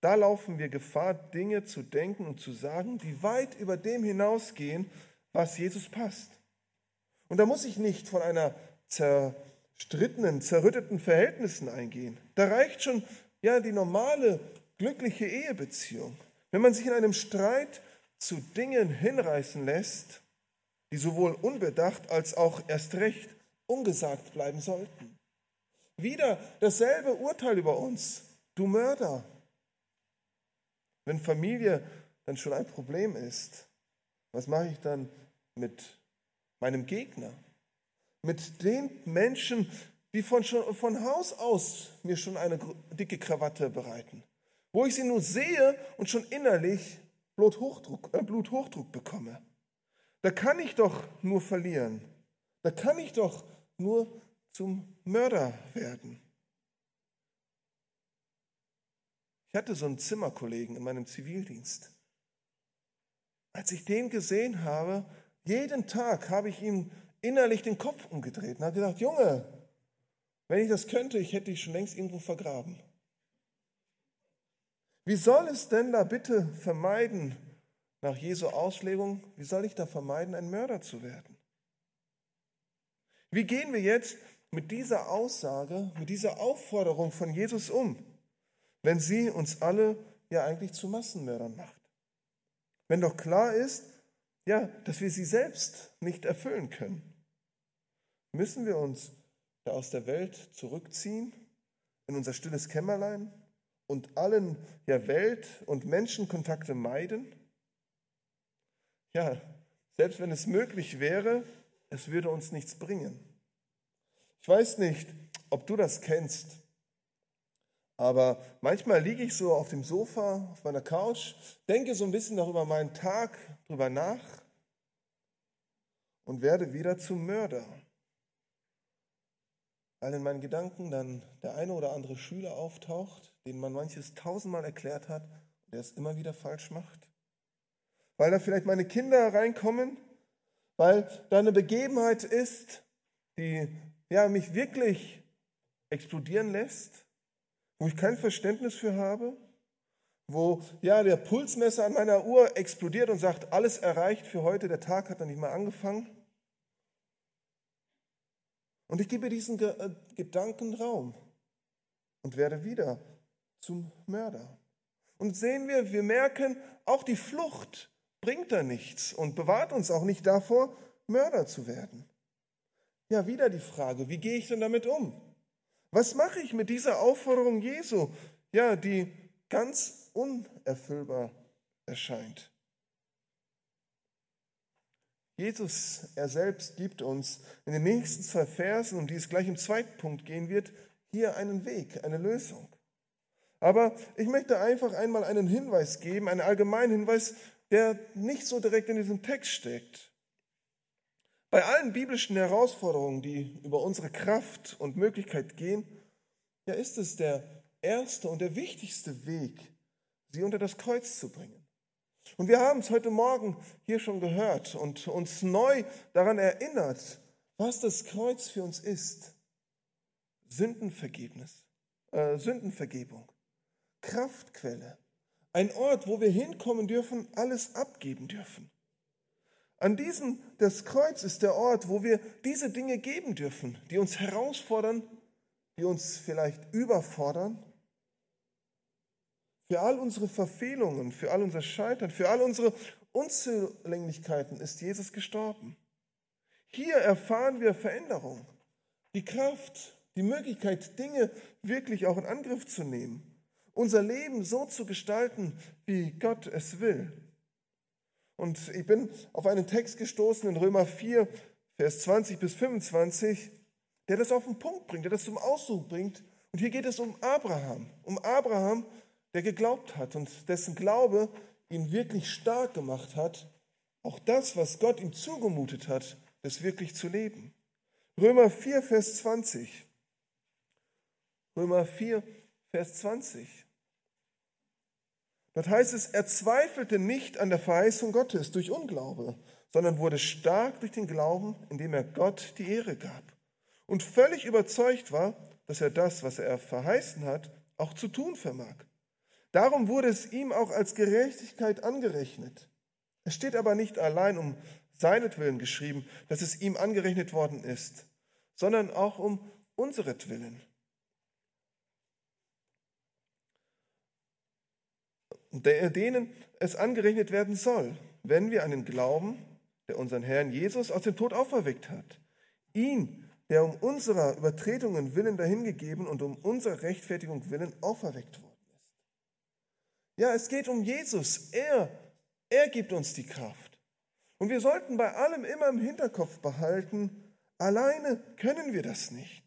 da 0.00 0.14
laufen 0.14 0.58
wir 0.58 0.68
Gefahr, 0.68 1.14
Dinge 1.14 1.64
zu 1.64 1.82
denken 1.82 2.26
und 2.26 2.40
zu 2.40 2.52
sagen, 2.52 2.98
die 2.98 3.22
weit 3.22 3.58
über 3.58 3.76
dem 3.76 4.04
hinausgehen, 4.04 4.90
was 5.32 5.56
Jesus 5.58 5.88
passt. 5.88 6.30
Und 7.28 7.38
da 7.38 7.46
muss 7.46 7.64
ich 7.64 7.78
nicht 7.78 8.08
von 8.08 8.22
einer 8.22 8.54
zerstrittenen, 8.88 10.40
zerrütteten 10.40 10.98
Verhältnissen 10.98 11.68
eingehen. 11.68 12.18
Da 12.34 12.48
reicht 12.48 12.82
schon 12.82 13.02
ja 13.42 13.60
die 13.60 13.72
normale 13.72 14.40
glückliche 14.78 15.26
Ehebeziehung. 15.26 16.16
Wenn 16.50 16.60
man 16.60 16.74
sich 16.74 16.86
in 16.86 16.92
einem 16.92 17.12
Streit 17.12 17.80
zu 18.18 18.36
Dingen 18.36 18.90
hinreißen 18.90 19.64
lässt, 19.64 20.22
die 20.92 20.96
sowohl 20.96 21.32
unbedacht 21.32 22.10
als 22.10 22.36
auch 22.36 22.62
erst 22.68 22.94
recht 22.94 23.28
ungesagt 23.66 24.32
bleiben 24.32 24.60
sollten. 24.60 25.13
Wieder 25.96 26.38
dasselbe 26.60 27.14
Urteil 27.14 27.58
über 27.58 27.78
uns. 27.78 28.24
Du 28.54 28.66
Mörder. 28.66 29.24
Wenn 31.06 31.20
Familie 31.20 31.86
dann 32.26 32.36
schon 32.36 32.52
ein 32.52 32.66
Problem 32.66 33.16
ist, 33.16 33.68
was 34.32 34.46
mache 34.46 34.68
ich 34.68 34.80
dann 34.80 35.08
mit 35.54 35.82
meinem 36.60 36.86
Gegner? 36.86 37.32
Mit 38.22 38.62
den 38.62 38.90
Menschen, 39.04 39.70
die 40.14 40.22
von, 40.22 40.42
schon, 40.42 40.74
von 40.74 41.04
Haus 41.04 41.32
aus 41.34 41.90
mir 42.02 42.16
schon 42.16 42.36
eine 42.36 42.58
dicke 42.92 43.18
Krawatte 43.18 43.68
bereiten. 43.68 44.22
Wo 44.72 44.86
ich 44.86 44.94
sie 44.94 45.04
nur 45.04 45.20
sehe 45.20 45.78
und 45.98 46.08
schon 46.08 46.24
innerlich 46.30 46.98
Bluthochdruck, 47.36 48.10
äh, 48.12 48.22
Bluthochdruck 48.22 48.90
bekomme. 48.90 49.42
Da 50.22 50.30
kann 50.30 50.58
ich 50.58 50.74
doch 50.74 51.02
nur 51.22 51.40
verlieren. 51.40 52.00
Da 52.62 52.70
kann 52.70 52.98
ich 52.98 53.12
doch 53.12 53.44
nur 53.78 54.22
zum 54.52 54.93
Mörder 55.04 55.58
werden. 55.74 56.20
Ich 59.52 59.58
hatte 59.58 59.74
so 59.74 59.86
einen 59.86 59.98
Zimmerkollegen 59.98 60.76
in 60.76 60.82
meinem 60.82 61.06
Zivildienst. 61.06 61.92
Als 63.52 63.70
ich 63.70 63.84
den 63.84 64.10
gesehen 64.10 64.64
habe, 64.64 65.04
jeden 65.44 65.86
Tag 65.86 66.28
habe 66.30 66.48
ich 66.48 66.60
ihm 66.60 66.90
innerlich 67.20 67.62
den 67.62 67.78
Kopf 67.78 68.04
umgedreht 68.10 68.58
und 68.58 68.64
habe 68.64 68.74
gesagt, 68.74 69.00
Junge, 69.00 69.46
wenn 70.48 70.60
ich 70.60 70.68
das 70.68 70.88
könnte, 70.88 71.18
ich 71.18 71.32
hätte 71.32 71.50
dich 71.50 71.62
schon 71.62 71.72
längst 71.72 71.96
irgendwo 71.96 72.18
vergraben. 72.18 72.82
Wie 75.06 75.16
soll 75.16 75.48
es 75.48 75.68
denn 75.68 75.92
da 75.92 76.02
bitte 76.04 76.48
vermeiden, 76.54 77.36
nach 78.00 78.16
Jesu 78.16 78.48
Auslegung, 78.48 79.22
wie 79.36 79.44
soll 79.44 79.64
ich 79.64 79.74
da 79.74 79.86
vermeiden, 79.86 80.34
ein 80.34 80.50
Mörder 80.50 80.80
zu 80.80 81.02
werden? 81.02 81.38
Wie 83.30 83.44
gehen 83.44 83.72
wir 83.72 83.80
jetzt 83.80 84.18
mit 84.54 84.70
dieser 84.70 85.10
Aussage, 85.10 85.90
mit 85.98 86.08
dieser 86.08 86.40
Aufforderung 86.40 87.10
von 87.12 87.34
Jesus 87.34 87.70
um, 87.70 87.98
wenn 88.82 89.00
sie 89.00 89.30
uns 89.30 89.60
alle 89.60 89.96
ja 90.30 90.44
eigentlich 90.44 90.72
zu 90.72 90.88
Massenmördern 90.88 91.56
macht? 91.56 91.80
Wenn 92.88 93.00
doch 93.00 93.16
klar 93.16 93.54
ist, 93.54 93.84
ja, 94.46 94.68
dass 94.84 95.00
wir 95.00 95.10
sie 95.10 95.24
selbst 95.24 95.90
nicht 96.00 96.24
erfüllen 96.24 96.70
können. 96.70 97.02
Müssen 98.32 98.66
wir 98.66 98.76
uns 98.76 99.12
da 99.64 99.72
aus 99.72 99.90
der 99.90 100.06
Welt 100.06 100.36
zurückziehen, 100.52 101.32
in 102.06 102.16
unser 102.16 102.34
stilles 102.34 102.68
Kämmerlein 102.68 103.32
und 103.86 104.16
allen 104.16 104.58
ja, 104.86 105.06
Welt- 105.06 105.48
und 105.66 105.86
Menschenkontakte 105.86 106.74
meiden? 106.74 107.32
Ja, 109.14 109.40
selbst 109.96 110.20
wenn 110.20 110.30
es 110.30 110.46
möglich 110.46 111.00
wäre, 111.00 111.44
es 111.88 112.08
würde 112.08 112.28
uns 112.28 112.52
nichts 112.52 112.74
bringen. 112.74 113.18
Ich 114.44 114.48
weiß 114.48 114.76
nicht, 114.76 115.08
ob 115.48 115.66
du 115.66 115.74
das 115.74 116.02
kennst, 116.02 116.58
aber 117.96 118.44
manchmal 118.60 119.00
liege 119.00 119.22
ich 119.22 119.34
so 119.34 119.54
auf 119.54 119.70
dem 119.70 119.82
Sofa, 119.82 120.50
auf 120.52 120.62
meiner 120.64 120.82
Couch, 120.82 121.34
denke 121.66 121.94
so 121.94 122.04
ein 122.04 122.10
bisschen 122.10 122.36
darüber 122.36 122.66
meinen 122.66 122.92
Tag, 122.92 123.38
darüber 123.68 123.88
nach 123.88 124.20
und 126.24 126.42
werde 126.42 126.74
wieder 126.74 126.98
zum 126.98 127.24
Mörder. 127.24 127.64
Weil 130.00 130.12
in 130.12 130.22
meinen 130.22 130.42
Gedanken 130.42 130.90
dann 130.90 131.22
der 131.42 131.54
eine 131.54 131.72
oder 131.72 131.94
andere 131.94 132.18
Schüler 132.18 132.54
auftaucht, 132.54 133.34
den 133.46 133.58
man 133.58 133.72
manches 133.72 134.12
tausendmal 134.12 134.66
erklärt 134.66 135.08
hat, 135.08 135.26
der 135.72 135.80
es 135.80 135.92
immer 135.92 136.18
wieder 136.18 136.34
falsch 136.34 136.70
macht. 136.70 137.08
Weil 138.18 138.30
da 138.30 138.38
vielleicht 138.38 138.66
meine 138.66 138.84
Kinder 138.84 139.32
reinkommen, 139.32 139.96
weil 140.76 141.08
da 141.30 141.38
eine 141.38 141.52
Begebenheit 141.52 142.24
ist, 142.24 142.84
die 143.38 143.74
ja, 144.10 144.28
mich 144.28 144.54
wirklich 144.54 145.22
explodieren 145.90 146.52
lässt, 146.52 147.04
wo 147.78 147.86
ich 147.86 147.96
kein 147.96 148.16
Verständnis 148.16 148.74
für 148.74 148.94
habe, 148.94 149.36
wo 150.26 150.62
ja 150.80 151.02
der 151.02 151.16
Pulsmesser 151.16 151.84
an 151.84 151.94
meiner 151.94 152.24
Uhr 152.24 152.56
explodiert 152.56 153.10
und 153.10 153.18
sagt, 153.18 153.52
alles 153.52 153.78
erreicht 153.78 154.26
für 154.26 154.42
heute, 154.42 154.68
der 154.68 154.80
Tag 154.80 155.10
hat 155.10 155.20
noch 155.20 155.26
nicht 155.26 155.38
mal 155.38 155.52
angefangen. 155.52 156.08
Und 158.86 159.00
ich 159.00 159.08
gebe 159.08 159.28
diesen 159.28 159.58
äh, 159.58 159.90
Gedanken 160.14 160.74
Raum 160.74 161.14
und 162.22 162.36
werde 162.36 162.64
wieder 162.64 163.00
zum 163.60 163.90
Mörder. 164.06 164.58
Und 165.18 165.36
sehen 165.36 165.68
wir, 165.68 165.92
wir 165.92 166.02
merken, 166.02 166.56
auch 166.84 167.02
die 167.02 167.16
Flucht 167.16 167.90
bringt 168.20 168.52
da 168.52 168.62
nichts 168.62 169.12
und 169.12 169.34
bewahrt 169.34 169.72
uns 169.72 169.90
auch 169.90 170.04
nicht 170.04 170.26
davor, 170.26 170.76
Mörder 171.06 171.46
zu 171.46 171.66
werden. 171.66 172.08
Ja, 173.08 173.26
wieder 173.26 173.50
die 173.50 173.58
Frage, 173.58 174.08
wie 174.08 174.18
gehe 174.18 174.38
ich 174.38 174.48
denn 174.48 174.60
damit 174.60 174.86
um? 174.86 175.20
Was 175.90 176.14
mache 176.14 176.40
ich 176.40 176.52
mit 176.52 176.70
dieser 176.70 177.00
Aufforderung 177.00 177.60
Jesu, 177.60 178.10
ja, 178.52 178.76
die 178.76 179.12
ganz 179.48 180.10
unerfüllbar 180.12 181.30
erscheint? 181.86 182.50
Jesus, 185.36 186.08
er 186.14 186.28
selbst 186.28 186.76
gibt 186.76 187.02
uns 187.02 187.40
in 187.66 187.72
den 187.72 187.82
nächsten 187.82 188.22
zwei 188.22 188.46
Versen, 188.46 188.98
um 188.98 189.06
die 189.06 189.14
es 189.14 189.28
gleich 189.28 189.48
im 189.48 189.56
zweiten 189.56 189.96
Punkt 189.98 190.24
gehen 190.24 190.48
wird, 190.48 190.72
hier 191.10 191.36
einen 191.36 191.64
Weg, 191.64 192.04
eine 192.04 192.18
Lösung. 192.18 192.68
Aber 193.60 193.96
ich 194.16 194.28
möchte 194.28 194.58
einfach 194.58 194.92
einmal 194.94 195.24
einen 195.24 195.48
Hinweis 195.48 196.00
geben, 196.00 196.28
einen 196.28 196.40
allgemeinen 196.40 196.92
Hinweis, 196.92 197.34
der 197.70 197.98
nicht 198.14 198.46
so 198.46 198.60
direkt 198.60 198.88
in 198.88 198.96
diesem 198.96 199.22
Text 199.22 199.50
steckt. 199.50 200.13
Bei 201.54 201.64
allen 201.64 201.92
biblischen 201.92 202.34
Herausforderungen, 202.34 203.22
die 203.22 203.60
über 203.62 203.80
unsere 203.80 204.10
Kraft 204.10 204.74
und 204.80 204.96
Möglichkeit 204.96 205.56
gehen, 205.56 205.86
ja 206.66 206.74
ist 206.74 206.98
es 206.98 207.14
der 207.14 207.44
erste 207.80 208.28
und 208.28 208.40
der 208.40 208.56
wichtigste 208.56 209.24
Weg, 209.24 209.72
sie 210.30 210.42
unter 210.42 210.58
das 210.58 210.76
Kreuz 210.76 211.20
zu 211.20 211.30
bringen. 211.30 211.64
Und 212.38 212.48
wir 212.48 212.58
haben 212.58 212.80
es 212.80 212.90
heute 212.90 213.10
Morgen 213.10 213.56
hier 213.86 214.00
schon 214.00 214.18
gehört 214.18 214.74
und 214.74 215.06
uns 215.06 215.42
neu 215.42 215.84
daran 216.12 216.40
erinnert, 216.40 217.20
was 217.56 217.78
das 217.78 218.04
Kreuz 218.04 218.48
für 218.48 218.64
uns 218.64 218.80
ist. 218.80 219.36
Sündenvergebnis, 220.48 221.64
äh, 222.10 222.36
Sündenvergebung, 222.36 223.30
Kraftquelle, 224.00 224.98
ein 225.52 225.72
Ort, 225.76 226.08
wo 226.08 226.20
wir 226.20 226.30
hinkommen 226.30 226.88
dürfen, 226.88 227.28
alles 227.36 227.76
abgeben 227.76 228.26
dürfen. 228.26 228.73
An 229.84 229.98
diesem, 229.98 230.38
das 230.56 230.86
Kreuz 230.86 231.24
ist 231.24 231.42
der 231.42 231.54
Ort, 231.54 231.90
wo 231.90 232.02
wir 232.02 232.18
diese 232.42 232.70
Dinge 232.70 232.96
geben 232.96 233.34
dürfen, 233.34 233.76
die 233.90 233.98
uns 233.98 234.18
herausfordern, 234.18 235.02
die 235.78 235.84
uns 235.84 236.16
vielleicht 236.16 236.72
überfordern 236.72 237.62
für 239.70 239.80
all 239.80 239.98
unsere 239.98 240.26
Verfehlungen, 240.26 241.12
für 241.12 241.32
all 241.32 241.42
unser 241.42 241.60
Scheitern, 241.60 242.10
für 242.10 242.30
all 242.30 242.40
unsere 242.40 242.72
Unzulänglichkeiten 243.12 244.58
ist 244.58 244.80
Jesus 244.80 245.12
gestorben. 245.12 245.76
Hier 246.68 246.94
erfahren 246.94 247.60
wir 247.60 247.74
Veränderung, 247.74 248.46
die 249.14 249.26
Kraft, 249.26 249.98
die 250.16 250.22
Möglichkeit, 250.22 250.98
Dinge 250.98 251.30
wirklich 251.60 252.06
auch 252.06 252.16
in 252.16 252.24
Angriff 252.24 252.64
zu 252.64 252.84
nehmen, 252.84 253.22
unser 253.74 254.02
Leben 254.02 254.44
so 254.44 254.64
zu 254.64 254.86
gestalten, 254.86 255.58
wie 255.84 256.12
Gott 256.12 256.46
es 256.46 256.80
will. 256.80 257.12
Und 258.36 258.68
ich 258.74 258.86
bin 258.86 259.10
auf 259.32 259.46
einen 259.46 259.66
Text 259.66 259.98
gestoßen 259.98 260.48
in 260.48 260.56
Römer 260.56 260.86
4, 260.86 261.28
Vers 261.76 262.00
20 262.00 262.38
bis 262.38 262.54
25, 262.54 263.50
der 264.08 264.16
das 264.16 264.32
auf 264.32 264.44
den 264.44 264.58
Punkt 264.58 264.86
bringt, 264.86 265.04
der 265.04 265.10
das 265.10 265.24
zum 265.24 265.38
Ausdruck 265.38 265.88
bringt. 265.88 266.22
Und 266.52 266.58
hier 266.58 266.70
geht 266.70 266.84
es 266.84 266.98
um 266.98 267.16
Abraham, 267.22 267.90
um 268.02 268.18
Abraham, 268.18 268.86
der 269.34 269.42
geglaubt 269.42 269.96
hat 269.96 270.14
und 270.14 270.48
dessen 270.48 270.74
Glaube 270.74 271.28
ihn 271.68 271.90
wirklich 271.90 272.30
stark 272.30 272.74
gemacht 272.74 273.16
hat, 273.16 273.50
auch 274.02 274.18
das, 274.18 274.56
was 274.56 274.78
Gott 274.78 275.00
ihm 275.00 275.12
zugemutet 275.12 275.88
hat, 275.88 276.16
das 276.42 276.62
wirklich 276.62 276.94
zu 276.94 277.08
leben. 277.08 277.54
Römer 278.20 278.50
4, 278.50 278.82
Vers 278.82 279.16
20. 279.18 279.86
Römer 281.56 281.84
4, 281.84 282.22
Vers 282.70 282.94
20. 283.00 283.63
Dort 285.54 285.68
heißt 285.68 285.94
es, 285.94 286.06
er 286.06 286.26
zweifelte 286.26 286.98
nicht 286.98 287.38
an 287.38 287.48
der 287.48 287.58
Verheißung 287.58 288.12
Gottes 288.12 288.50
durch 288.50 288.70
Unglaube, 288.70 289.38
sondern 289.72 289.98
wurde 289.98 290.18
stark 290.18 290.80
durch 290.80 290.92
den 290.92 291.06
Glauben, 291.06 291.56
indem 291.70 291.94
er 291.94 292.04
Gott 292.04 292.54
die 292.58 292.68
Ehre 292.68 292.96
gab 292.96 293.22
und 293.86 294.02
völlig 294.02 294.44
überzeugt 294.44 295.12
war, 295.12 295.36
dass 295.66 295.80
er 295.80 295.90
das, 295.90 296.22
was 296.22 296.38
er 296.38 296.58
verheißen 296.58 297.24
hat, 297.24 297.50
auch 297.76 297.94
zu 297.94 298.08
tun 298.08 298.36
vermag. 298.36 298.74
Darum 299.52 299.88
wurde 299.88 300.08
es 300.08 300.32
ihm 300.32 300.52
auch 300.52 300.70
als 300.70 300.94
Gerechtigkeit 300.94 301.84
angerechnet. 301.84 302.68
Es 303.24 303.34
steht 303.34 303.56
aber 303.56 303.74
nicht 303.74 303.98
allein 303.98 304.36
um 304.36 304.56
seinetwillen 304.98 305.58
geschrieben, 305.58 306.06
dass 306.28 306.42
es 306.42 306.60
ihm 306.60 306.76
angerechnet 306.76 307.32
worden 307.32 307.62
ist, 307.62 308.06
sondern 308.54 308.90
auch 308.90 309.18
um 309.18 309.50
unseretwillen. 309.76 310.60
Denen 315.62 316.32
es 316.60 316.76
angerechnet 316.76 317.30
werden 317.30 317.56
soll, 317.56 317.96
wenn 318.22 318.50
wir 318.50 318.64
an 318.64 318.70
den 318.70 318.84
Glauben, 318.84 319.38
der 319.88 319.98
unseren 319.98 320.22
Herrn 320.22 320.52
Jesus 320.52 320.90
aus 320.90 321.02
dem 321.02 321.16
Tod 321.16 321.32
auferweckt 321.32 321.90
hat. 321.90 322.18
Ihn, 322.72 323.30
der 323.50 323.64
um 323.64 323.76
unserer 323.76 324.36
Übertretungen 324.36 325.14
willen 325.14 325.36
dahingegeben 325.36 326.06
und 326.06 326.22
um 326.22 326.36
unserer 326.36 326.82
Rechtfertigung 326.82 327.50
willen 327.50 327.72
auferweckt 327.82 328.42
wurde. 328.42 328.54
Ja, 330.16 330.34
es 330.34 330.48
geht 330.48 330.68
um 330.68 330.82
Jesus. 330.82 331.50
Er, 331.52 331.88
er 332.48 332.68
gibt 332.68 332.92
uns 332.92 333.14
die 333.14 333.26
Kraft. 333.26 333.78
Und 334.38 334.48
wir 334.48 334.60
sollten 334.60 334.96
bei 334.96 335.12
allem 335.12 335.44
immer 335.44 335.68
im 335.68 335.80
Hinterkopf 335.80 336.38
behalten, 336.40 337.34
alleine 337.58 338.16
können 338.36 338.72
wir 338.72 338.82
das 338.82 339.10
nicht. 339.10 339.42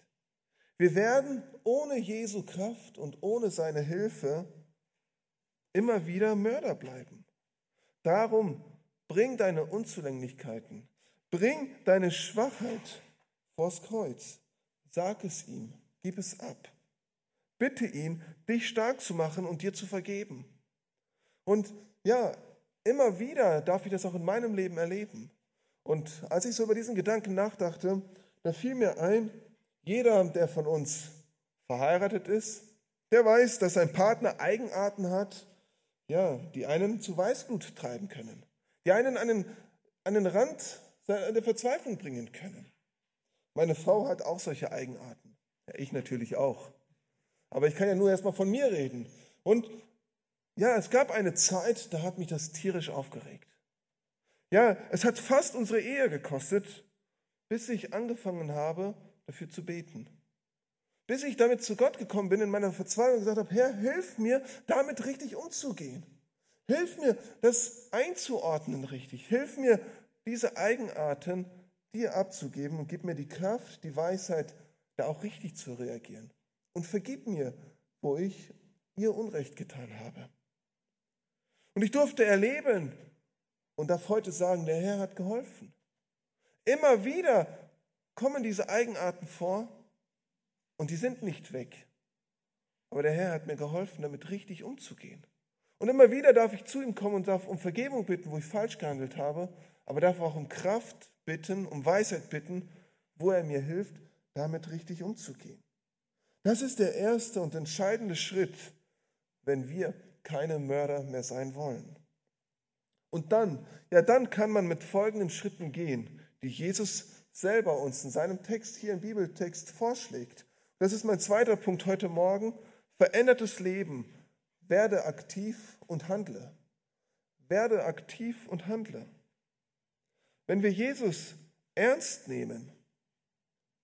Wir 0.78 0.94
werden 0.96 1.44
ohne 1.64 1.98
Jesu 1.98 2.44
Kraft 2.44 2.98
und 2.98 3.18
ohne 3.22 3.50
seine 3.50 3.82
Hilfe 3.82 4.46
immer 5.78 6.08
wieder 6.08 6.36
Mörder 6.36 6.74
bleiben. 6.74 7.24
Darum 8.02 8.64
bring 9.08 9.38
deine 9.38 9.64
Unzulänglichkeiten, 9.64 10.88
bring 11.30 11.70
deine 11.86 12.10
Schwachheit 12.10 13.02
vors 13.56 13.84
Kreuz. 13.84 14.40
Sag 14.90 15.24
es 15.24 15.48
ihm, 15.48 15.72
gib 16.02 16.18
es 16.18 16.40
ab. 16.40 16.68
Bitte 17.60 17.86
ihn, 17.86 18.24
dich 18.50 18.68
stark 18.68 19.02
zu 19.02 19.14
machen 19.14 19.46
und 19.46 19.62
dir 19.62 19.72
zu 19.72 19.86
vergeben. 19.86 20.46
Und 21.44 21.72
ja, 22.04 22.32
immer 22.84 23.20
wieder 23.20 23.62
darf 23.62 23.86
ich 23.86 23.92
das 23.92 24.06
auch 24.06 24.16
in 24.16 24.26
meinem 24.26 24.56
Leben 24.56 24.80
erleben. 24.80 25.30
Und 25.84 26.24
als 26.30 26.46
ich 26.46 26.56
so 26.56 26.64
über 26.64 26.74
diesen 26.76 26.96
Gedanken 26.96 27.36
nachdachte, 27.36 28.02
da 28.42 28.52
fiel 28.52 28.74
mir 28.74 29.00
ein, 29.00 29.30
jeder, 29.84 30.24
der 30.26 30.48
von 30.48 30.66
uns 30.66 31.12
verheiratet 31.68 32.28
ist, 32.28 32.64
der 33.12 33.24
weiß, 33.24 33.60
dass 33.60 33.76
sein 33.76 33.94
Partner 33.94 34.40
Eigenarten 34.40 35.12
hat, 35.12 35.46
ja, 36.08 36.38
die 36.56 36.66
einen 36.66 37.02
zu 37.02 37.18
Weißblut 37.18 37.76
treiben 37.76 38.08
können, 38.08 38.46
die 38.86 38.92
einen 38.92 39.18
an 39.18 39.28
den, 39.28 39.46
an 40.04 40.14
den 40.14 40.26
Rand 40.26 40.82
der 41.08 41.44
Verzweiflung 41.44 41.98
bringen 41.98 42.32
können. 42.32 42.72
Meine 43.54 43.76
Frau 43.76 44.08
hat 44.08 44.22
auch 44.22 44.40
solche 44.40 44.72
Eigenarten. 44.72 45.38
Ja, 45.68 45.80
ich 45.80 45.92
natürlich 45.92 46.36
auch. 46.36 46.72
Aber 47.50 47.68
ich 47.68 47.76
kann 47.76 47.88
ja 47.88 47.96
nur 47.96 48.10
erstmal 48.10 48.34
von 48.34 48.50
mir 48.50 48.72
reden. 48.72 49.08
Und 49.44 49.70
ja, 50.58 50.76
es 50.76 50.90
gab 50.90 51.12
eine 51.12 51.34
Zeit, 51.34 51.94
da 51.94 52.02
hat 52.02 52.18
mich 52.18 52.28
das 52.28 52.52
tierisch 52.52 52.90
aufgeregt. 52.90 53.48
Ja, 54.52 54.78
es 54.92 55.06
hat 55.06 55.20
fast 55.20 55.56
unsere 55.56 55.82
Ehe 55.82 56.10
gekostet, 56.10 56.86
bis 57.50 57.70
ich 57.70 57.94
angefangen 57.94 58.52
habe, 58.52 58.94
dafür 59.26 59.50
zu 59.50 59.66
beten. 59.66 60.10
Bis 61.08 61.24
ich 61.24 61.38
damit 61.38 61.64
zu 61.64 61.76
Gott 61.76 61.98
gekommen 61.98 62.30
bin 62.30 62.42
in 62.42 62.50
meiner 62.50 62.74
Verzweiflung 62.74 63.16
und 63.16 63.20
gesagt 63.22 63.38
habe, 63.38 63.56
Herr, 63.56 63.74
hilf 63.74 64.18
mir, 64.18 64.44
damit 64.68 65.06
richtig 65.06 65.36
umzugehen. 65.36 66.06
Hilf 66.68 66.98
mir, 66.98 67.18
das 67.42 67.88
einzuordnen 67.92 68.84
richtig. 68.84 69.26
Hilf 69.26 69.58
mir, 69.58 69.80
diese 70.26 70.58
Eigenarten 70.58 71.46
dir 71.94 72.16
abzugeben 72.16 72.78
und 72.78 72.90
gib 72.90 73.06
mir 73.06 73.16
die 73.16 73.30
Kraft, 73.30 73.84
die 73.86 73.96
Weisheit, 73.96 74.54
da 74.98 75.06
auch 75.06 75.24
richtig 75.24 75.56
zu 75.56 75.74
reagieren. 75.74 76.30
Und 76.74 76.86
vergib 76.86 77.26
mir, 77.26 77.54
wo 78.02 78.18
ich 78.18 78.54
ihr 78.98 79.16
Unrecht 79.16 79.56
getan 79.56 79.90
habe. 80.02 80.30
Und 81.74 81.84
ich 81.84 81.92
durfte 81.92 82.26
erleben 82.26 82.92
und 83.76 83.90
darf 83.90 84.10
heute 84.10 84.32
sagen, 84.32 84.66
der 84.66 84.82
Herr 84.82 85.00
hat 85.00 85.16
geholfen. 85.16 85.74
Immer 86.66 87.06
wieder 87.06 87.48
kommen 88.16 88.44
diese 88.44 88.68
Eigenarten 88.68 89.28
vor 89.28 89.70
und 90.78 90.90
die 90.92 90.96
sind 90.96 91.24
nicht 91.24 91.54
weg. 91.54 91.88
Aber 92.90 93.04
der 93.04 93.12
Herr 93.12 93.34
hat 93.34 93.48
mir 93.48 93.58
geholfen, 93.58 94.02
damit 94.02 94.30
richtig 94.30 94.64
umzugehen. 94.64 95.26
Und 95.80 95.90
immer 95.90 96.10
wieder 96.12 96.34
darf 96.34 96.54
ich 96.54 96.66
zu 96.66 96.82
ihm 96.82 96.96
kommen 96.96 97.16
und 97.16 97.28
darf 97.28 97.48
um 97.48 97.60
Vergebung 97.60 98.06
bitten, 98.06 98.32
wo 98.32 98.38
ich 98.38 98.46
falsch 98.46 98.78
gehandelt 98.78 99.18
habe, 99.18 99.54
aber 99.86 100.02
darf 100.02 100.20
auch 100.20 100.36
um 100.36 100.50
Kraft 100.50 101.12
bitten, 101.26 101.66
um 101.66 101.86
Weisheit 101.86 102.30
bitten, 102.30 102.70
wo 103.16 103.32
er 103.32 103.44
mir 103.44 103.62
hilft, 103.62 104.00
damit 104.34 104.72
richtig 104.72 105.04
umzugehen. 105.04 105.62
Das 106.44 106.62
ist 106.62 106.80
der 106.80 106.96
erste 106.96 107.42
und 107.42 107.56
entscheidende 107.56 108.16
Schritt, 108.16 108.56
wenn 109.44 109.70
wir 109.70 109.94
keine 110.24 110.60
Mörder 110.60 111.04
mehr 111.04 111.24
sein 111.24 111.56
wollen. 111.56 111.98
Und 113.10 113.32
dann, 113.32 113.66
ja, 113.92 114.02
dann 114.02 114.30
kann 114.30 114.52
man 114.52 114.68
mit 114.68 114.84
folgenden 114.84 115.30
Schritten 115.30 115.72
gehen, 115.72 116.22
die 116.42 116.50
Jesus 116.50 117.26
selber 117.32 117.80
uns 117.80 118.04
in 118.04 118.12
seinem 118.12 118.42
Text 118.44 118.78
hier 118.78 118.94
im 118.94 119.02
Bibeltext 119.02 119.70
vorschlägt. 119.70 120.47
Das 120.80 120.94
ist 120.94 121.04
mein 121.04 121.20
zweiter 121.20 121.56
Punkt 121.56 121.88
heute 121.88 122.08
Morgen. 122.08 122.54
Verändertes 122.98 123.60
Leben. 123.60 124.06
Werde 124.62 125.06
aktiv 125.06 125.78
und 125.88 126.08
handle. 126.08 126.56
Werde 127.48 127.84
aktiv 127.86 128.48
und 128.48 128.68
handle. 128.68 129.08
Wenn 130.46 130.62
wir 130.62 130.72
Jesus 130.72 131.36
ernst 131.74 132.28
nehmen, 132.28 132.72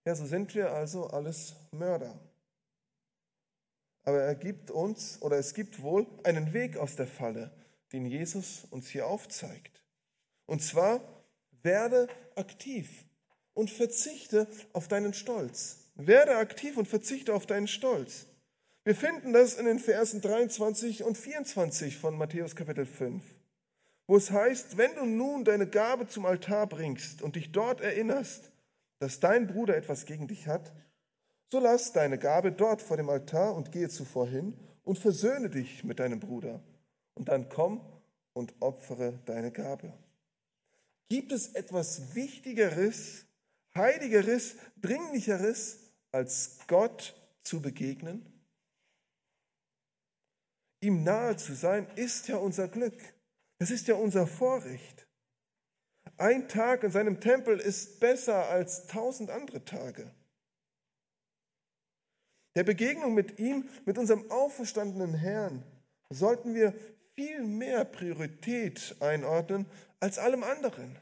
ja, 0.05 0.15
so 0.15 0.25
sind 0.25 0.53
wir 0.53 0.71
also 0.71 1.07
alles 1.07 1.55
Mörder. 1.71 2.19
Aber 4.03 4.21
er 4.21 4.35
gibt 4.35 4.69
uns, 4.69 5.21
oder 5.21 5.37
es 5.37 5.53
gibt 5.53 5.81
wohl 5.81 6.05
einen 6.23 6.53
Weg 6.53 6.77
aus 6.77 6.95
der 6.95 7.07
Falle, 7.07 7.51
den 7.93 8.05
Jesus 8.05 8.65
uns 8.69 8.89
hier 8.89 9.07
aufzeigt. 9.07 9.81
Und 10.45 10.61
zwar, 10.61 10.99
werde 11.61 12.07
aktiv 12.35 13.05
und 13.53 13.71
verzichte 13.71 14.47
auf 14.73 14.89
deinen 14.89 15.13
Stolz. 15.13 15.82
Werde 15.95 16.37
aktiv 16.37 16.77
und 16.77 16.87
verzichte 16.87 17.33
auf 17.33 17.45
deinen 17.45 17.67
Stolz. 17.67 18.27
Wir 18.83 18.95
finden 18.95 19.31
das 19.31 19.55
in 19.55 19.65
den 19.65 19.79
Versen 19.79 20.21
23 20.21 21.03
und 21.03 21.17
24 21.17 21.97
von 21.97 22.17
Matthäus 22.17 22.55
Kapitel 22.55 22.85
5, 22.85 23.23
wo 24.07 24.17
es 24.17 24.31
heißt, 24.31 24.77
wenn 24.77 24.95
du 24.95 25.05
nun 25.05 25.45
deine 25.45 25.67
Gabe 25.67 26.07
zum 26.07 26.25
Altar 26.25 26.67
bringst 26.67 27.21
und 27.21 27.35
dich 27.35 27.51
dort 27.51 27.79
erinnerst, 27.79 28.51
dass 28.99 29.19
dein 29.19 29.47
Bruder 29.47 29.77
etwas 29.77 30.05
gegen 30.05 30.27
dich 30.27 30.47
hat, 30.47 30.73
so 31.49 31.59
lass 31.59 31.93
deine 31.93 32.17
Gabe 32.17 32.51
dort 32.51 32.81
vor 32.81 32.97
dem 32.97 33.09
Altar 33.09 33.55
und 33.55 33.71
gehe 33.71 33.87
zuvor 33.87 34.27
hin 34.27 34.57
und 34.83 34.99
versöhne 34.99 35.49
dich 35.49 35.83
mit 35.83 35.99
deinem 35.99 36.19
Bruder. 36.19 36.61
Und 37.13 37.29
dann 37.29 37.47
komm 37.47 37.79
und 38.33 38.53
opfere 38.59 39.19
deine 39.25 39.51
Gabe. 39.51 39.93
Gibt 41.09 41.31
es 41.31 41.53
etwas 41.53 42.15
Wichtigeres, 42.15 43.25
Heiligeres, 43.75 44.55
Dringlicheres, 44.81 45.82
als 46.13 46.59
Gott 46.67 47.15
zu 47.43 47.61
begegnen? 47.61 48.29
Ihm 50.81 51.03
nahe 51.03 51.35
zu 51.37 51.53
sein, 51.55 51.87
ist 51.95 52.27
ja 52.27 52.37
unser 52.37 52.67
Glück. 52.67 52.97
Das 53.59 53.71
ist 53.71 53.87
ja 53.87 53.95
unser 53.95 54.27
Vorrecht. 54.27 55.07
Ein 56.17 56.47
Tag 56.47 56.83
in 56.83 56.91
seinem 56.91 57.19
Tempel 57.19 57.59
ist 57.59 57.99
besser 57.99 58.49
als 58.49 58.87
tausend 58.87 59.29
andere 59.29 59.63
Tage. 59.65 60.13
Der 62.55 62.63
Begegnung 62.63 63.13
mit 63.13 63.39
ihm, 63.39 63.67
mit 63.85 63.97
unserem 63.97 64.29
auferstandenen 64.29 65.15
Herrn, 65.15 65.63
sollten 66.09 66.53
wir 66.53 66.73
viel 67.15 67.43
mehr 67.43 67.85
Priorität 67.85 68.95
einordnen 68.99 69.65
als 69.99 70.19
allem 70.19 70.43
anderen. 70.43 70.99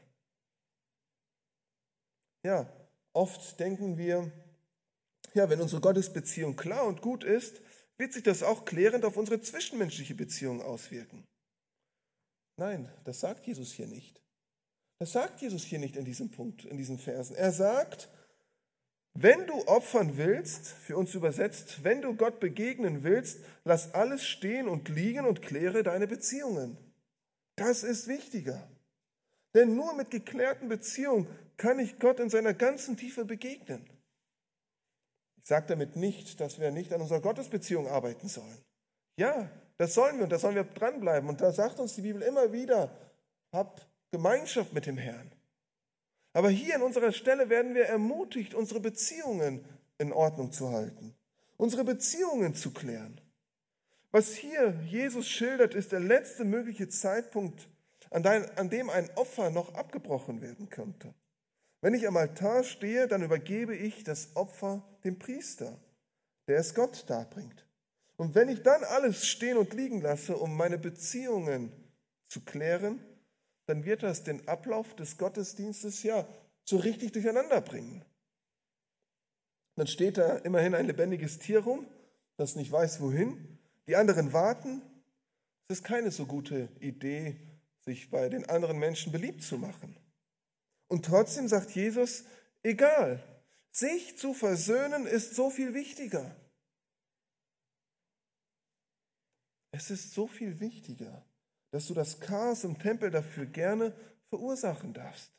Ja, 2.44 2.66
oft 3.12 3.58
denken 3.60 3.98
wir, 3.98 4.30
ja, 5.34 5.48
wenn 5.48 5.60
unsere 5.60 5.80
Gottesbeziehung 5.80 6.56
klar 6.56 6.86
und 6.86 7.02
gut 7.02 7.24
ist, 7.24 7.60
wird 7.98 8.12
sich 8.12 8.22
das 8.22 8.42
auch 8.42 8.64
klärend 8.64 9.04
auf 9.04 9.16
unsere 9.16 9.40
zwischenmenschliche 9.40 10.14
Beziehung 10.14 10.62
auswirken. 10.62 11.24
Nein, 12.56 12.90
das 13.04 13.20
sagt 13.20 13.46
Jesus 13.46 13.72
hier 13.72 13.86
nicht. 13.86 14.20
Das 14.98 15.12
sagt 15.12 15.40
Jesus 15.40 15.64
hier 15.64 15.78
nicht 15.78 15.96
in 15.96 16.04
diesem 16.04 16.30
Punkt, 16.30 16.64
in 16.64 16.76
diesen 16.76 16.98
Versen. 16.98 17.34
Er 17.34 17.52
sagt, 17.52 18.08
wenn 19.14 19.46
du 19.46 19.66
opfern 19.66 20.16
willst, 20.16 20.68
für 20.68 20.96
uns 20.96 21.14
übersetzt, 21.14 21.84
wenn 21.84 22.00
du 22.02 22.14
Gott 22.14 22.40
begegnen 22.40 23.02
willst, 23.02 23.40
lass 23.64 23.94
alles 23.94 24.24
stehen 24.24 24.68
und 24.68 24.88
liegen 24.88 25.26
und 25.26 25.42
kläre 25.42 25.82
deine 25.82 26.06
Beziehungen. 26.06 26.78
Das 27.56 27.82
ist 27.82 28.08
wichtiger. 28.08 28.70
Denn 29.54 29.74
nur 29.74 29.94
mit 29.94 30.10
geklärten 30.10 30.68
Beziehungen 30.68 31.26
kann 31.56 31.78
ich 31.78 31.98
Gott 31.98 32.20
in 32.20 32.30
seiner 32.30 32.54
ganzen 32.54 32.96
Tiefe 32.96 33.24
begegnen. 33.24 33.84
Ich 35.42 35.48
sage 35.48 35.66
damit 35.66 35.96
nicht, 35.96 36.40
dass 36.40 36.60
wir 36.60 36.70
nicht 36.70 36.92
an 36.92 37.00
unserer 37.00 37.20
Gottesbeziehung 37.20 37.88
arbeiten 37.88 38.28
sollen. 38.28 38.58
Ja, 39.16 39.50
das 39.76 39.94
sollen 39.94 40.16
wir 40.18 40.24
und 40.24 40.30
da 40.30 40.38
sollen 40.38 40.54
wir 40.54 40.64
dranbleiben. 40.64 41.28
Und 41.28 41.40
da 41.40 41.52
sagt 41.52 41.80
uns 41.80 41.94
die 41.94 42.02
Bibel 42.02 42.22
immer 42.22 42.52
wieder, 42.52 42.90
hab 43.52 43.86
Gemeinschaft 44.12 44.72
mit 44.72 44.86
dem 44.86 44.98
Herrn. 44.98 45.32
Aber 46.32 46.48
hier 46.48 46.76
an 46.76 46.82
unserer 46.82 47.12
Stelle 47.12 47.50
werden 47.50 47.74
wir 47.74 47.86
ermutigt, 47.86 48.54
unsere 48.54 48.80
Beziehungen 48.80 49.64
in 49.98 50.12
Ordnung 50.12 50.52
zu 50.52 50.70
halten, 50.70 51.14
unsere 51.56 51.84
Beziehungen 51.84 52.54
zu 52.54 52.72
klären. 52.72 53.20
Was 54.10 54.34
hier 54.34 54.78
Jesus 54.86 55.28
schildert, 55.28 55.74
ist 55.74 55.92
der 55.92 56.00
letzte 56.00 56.44
mögliche 56.44 56.88
Zeitpunkt, 56.88 57.68
an, 58.10 58.68
dem 58.68 58.90
ein 58.90 59.10
Opfer 59.16 59.50
noch 59.50 59.74
abgebrochen 59.74 60.42
werden 60.42 60.68
könnte. 60.68 61.14
Wenn 61.82 61.94
ich 61.94 62.06
am 62.06 62.16
Altar 62.16 62.62
stehe, 62.62 63.08
dann 63.08 63.22
übergebe 63.22 63.76
ich 63.76 64.04
das 64.04 64.36
Opfer 64.36 64.82
dem 65.04 65.18
Priester, 65.18 65.76
der 66.46 66.58
es 66.58 66.74
Gott 66.74 67.04
darbringt. 67.10 67.66
Und 68.16 68.36
wenn 68.36 68.48
ich 68.48 68.62
dann 68.62 68.84
alles 68.84 69.26
stehen 69.26 69.56
und 69.56 69.74
liegen 69.74 70.00
lasse, 70.00 70.36
um 70.36 70.56
meine 70.56 70.78
Beziehungen 70.78 71.72
zu 72.28 72.40
klären, 72.40 73.00
dann 73.66 73.84
wird 73.84 74.04
das 74.04 74.22
den 74.22 74.46
Ablauf 74.46 74.94
des 74.94 75.18
Gottesdienstes 75.18 76.04
ja 76.04 76.26
so 76.64 76.76
richtig 76.76 77.12
durcheinander 77.12 77.60
bringen. 77.60 78.04
Dann 79.74 79.88
steht 79.88 80.18
da 80.18 80.36
immerhin 80.36 80.76
ein 80.76 80.86
lebendiges 80.86 81.40
Tier 81.40 81.60
rum, 81.60 81.86
das 82.36 82.54
nicht 82.54 82.70
weiß 82.70 83.00
wohin. 83.00 83.58
Die 83.88 83.96
anderen 83.96 84.32
warten. 84.32 84.82
Es 85.66 85.78
ist 85.78 85.84
keine 85.84 86.12
so 86.12 86.26
gute 86.26 86.68
Idee, 86.78 87.40
sich 87.80 88.10
bei 88.10 88.28
den 88.28 88.48
anderen 88.48 88.78
Menschen 88.78 89.10
beliebt 89.10 89.42
zu 89.42 89.58
machen. 89.58 89.96
Und 90.92 91.04
trotzdem 91.04 91.48
sagt 91.48 91.70
Jesus, 91.70 92.24
egal, 92.62 93.22
sich 93.70 94.18
zu 94.18 94.34
versöhnen 94.34 95.06
ist 95.06 95.34
so 95.34 95.50
viel 95.50 95.74
wichtiger. 95.74 96.36
Es 99.72 99.90
ist 99.90 100.12
so 100.12 100.26
viel 100.26 100.60
wichtiger 100.60 101.24
dass 101.72 101.86
du 101.86 101.94
das 101.94 102.20
Chaos 102.20 102.64
im 102.64 102.78
Tempel 102.78 103.10
dafür 103.10 103.46
gerne 103.46 103.96
verursachen 104.28 104.92
darfst. 104.92 105.32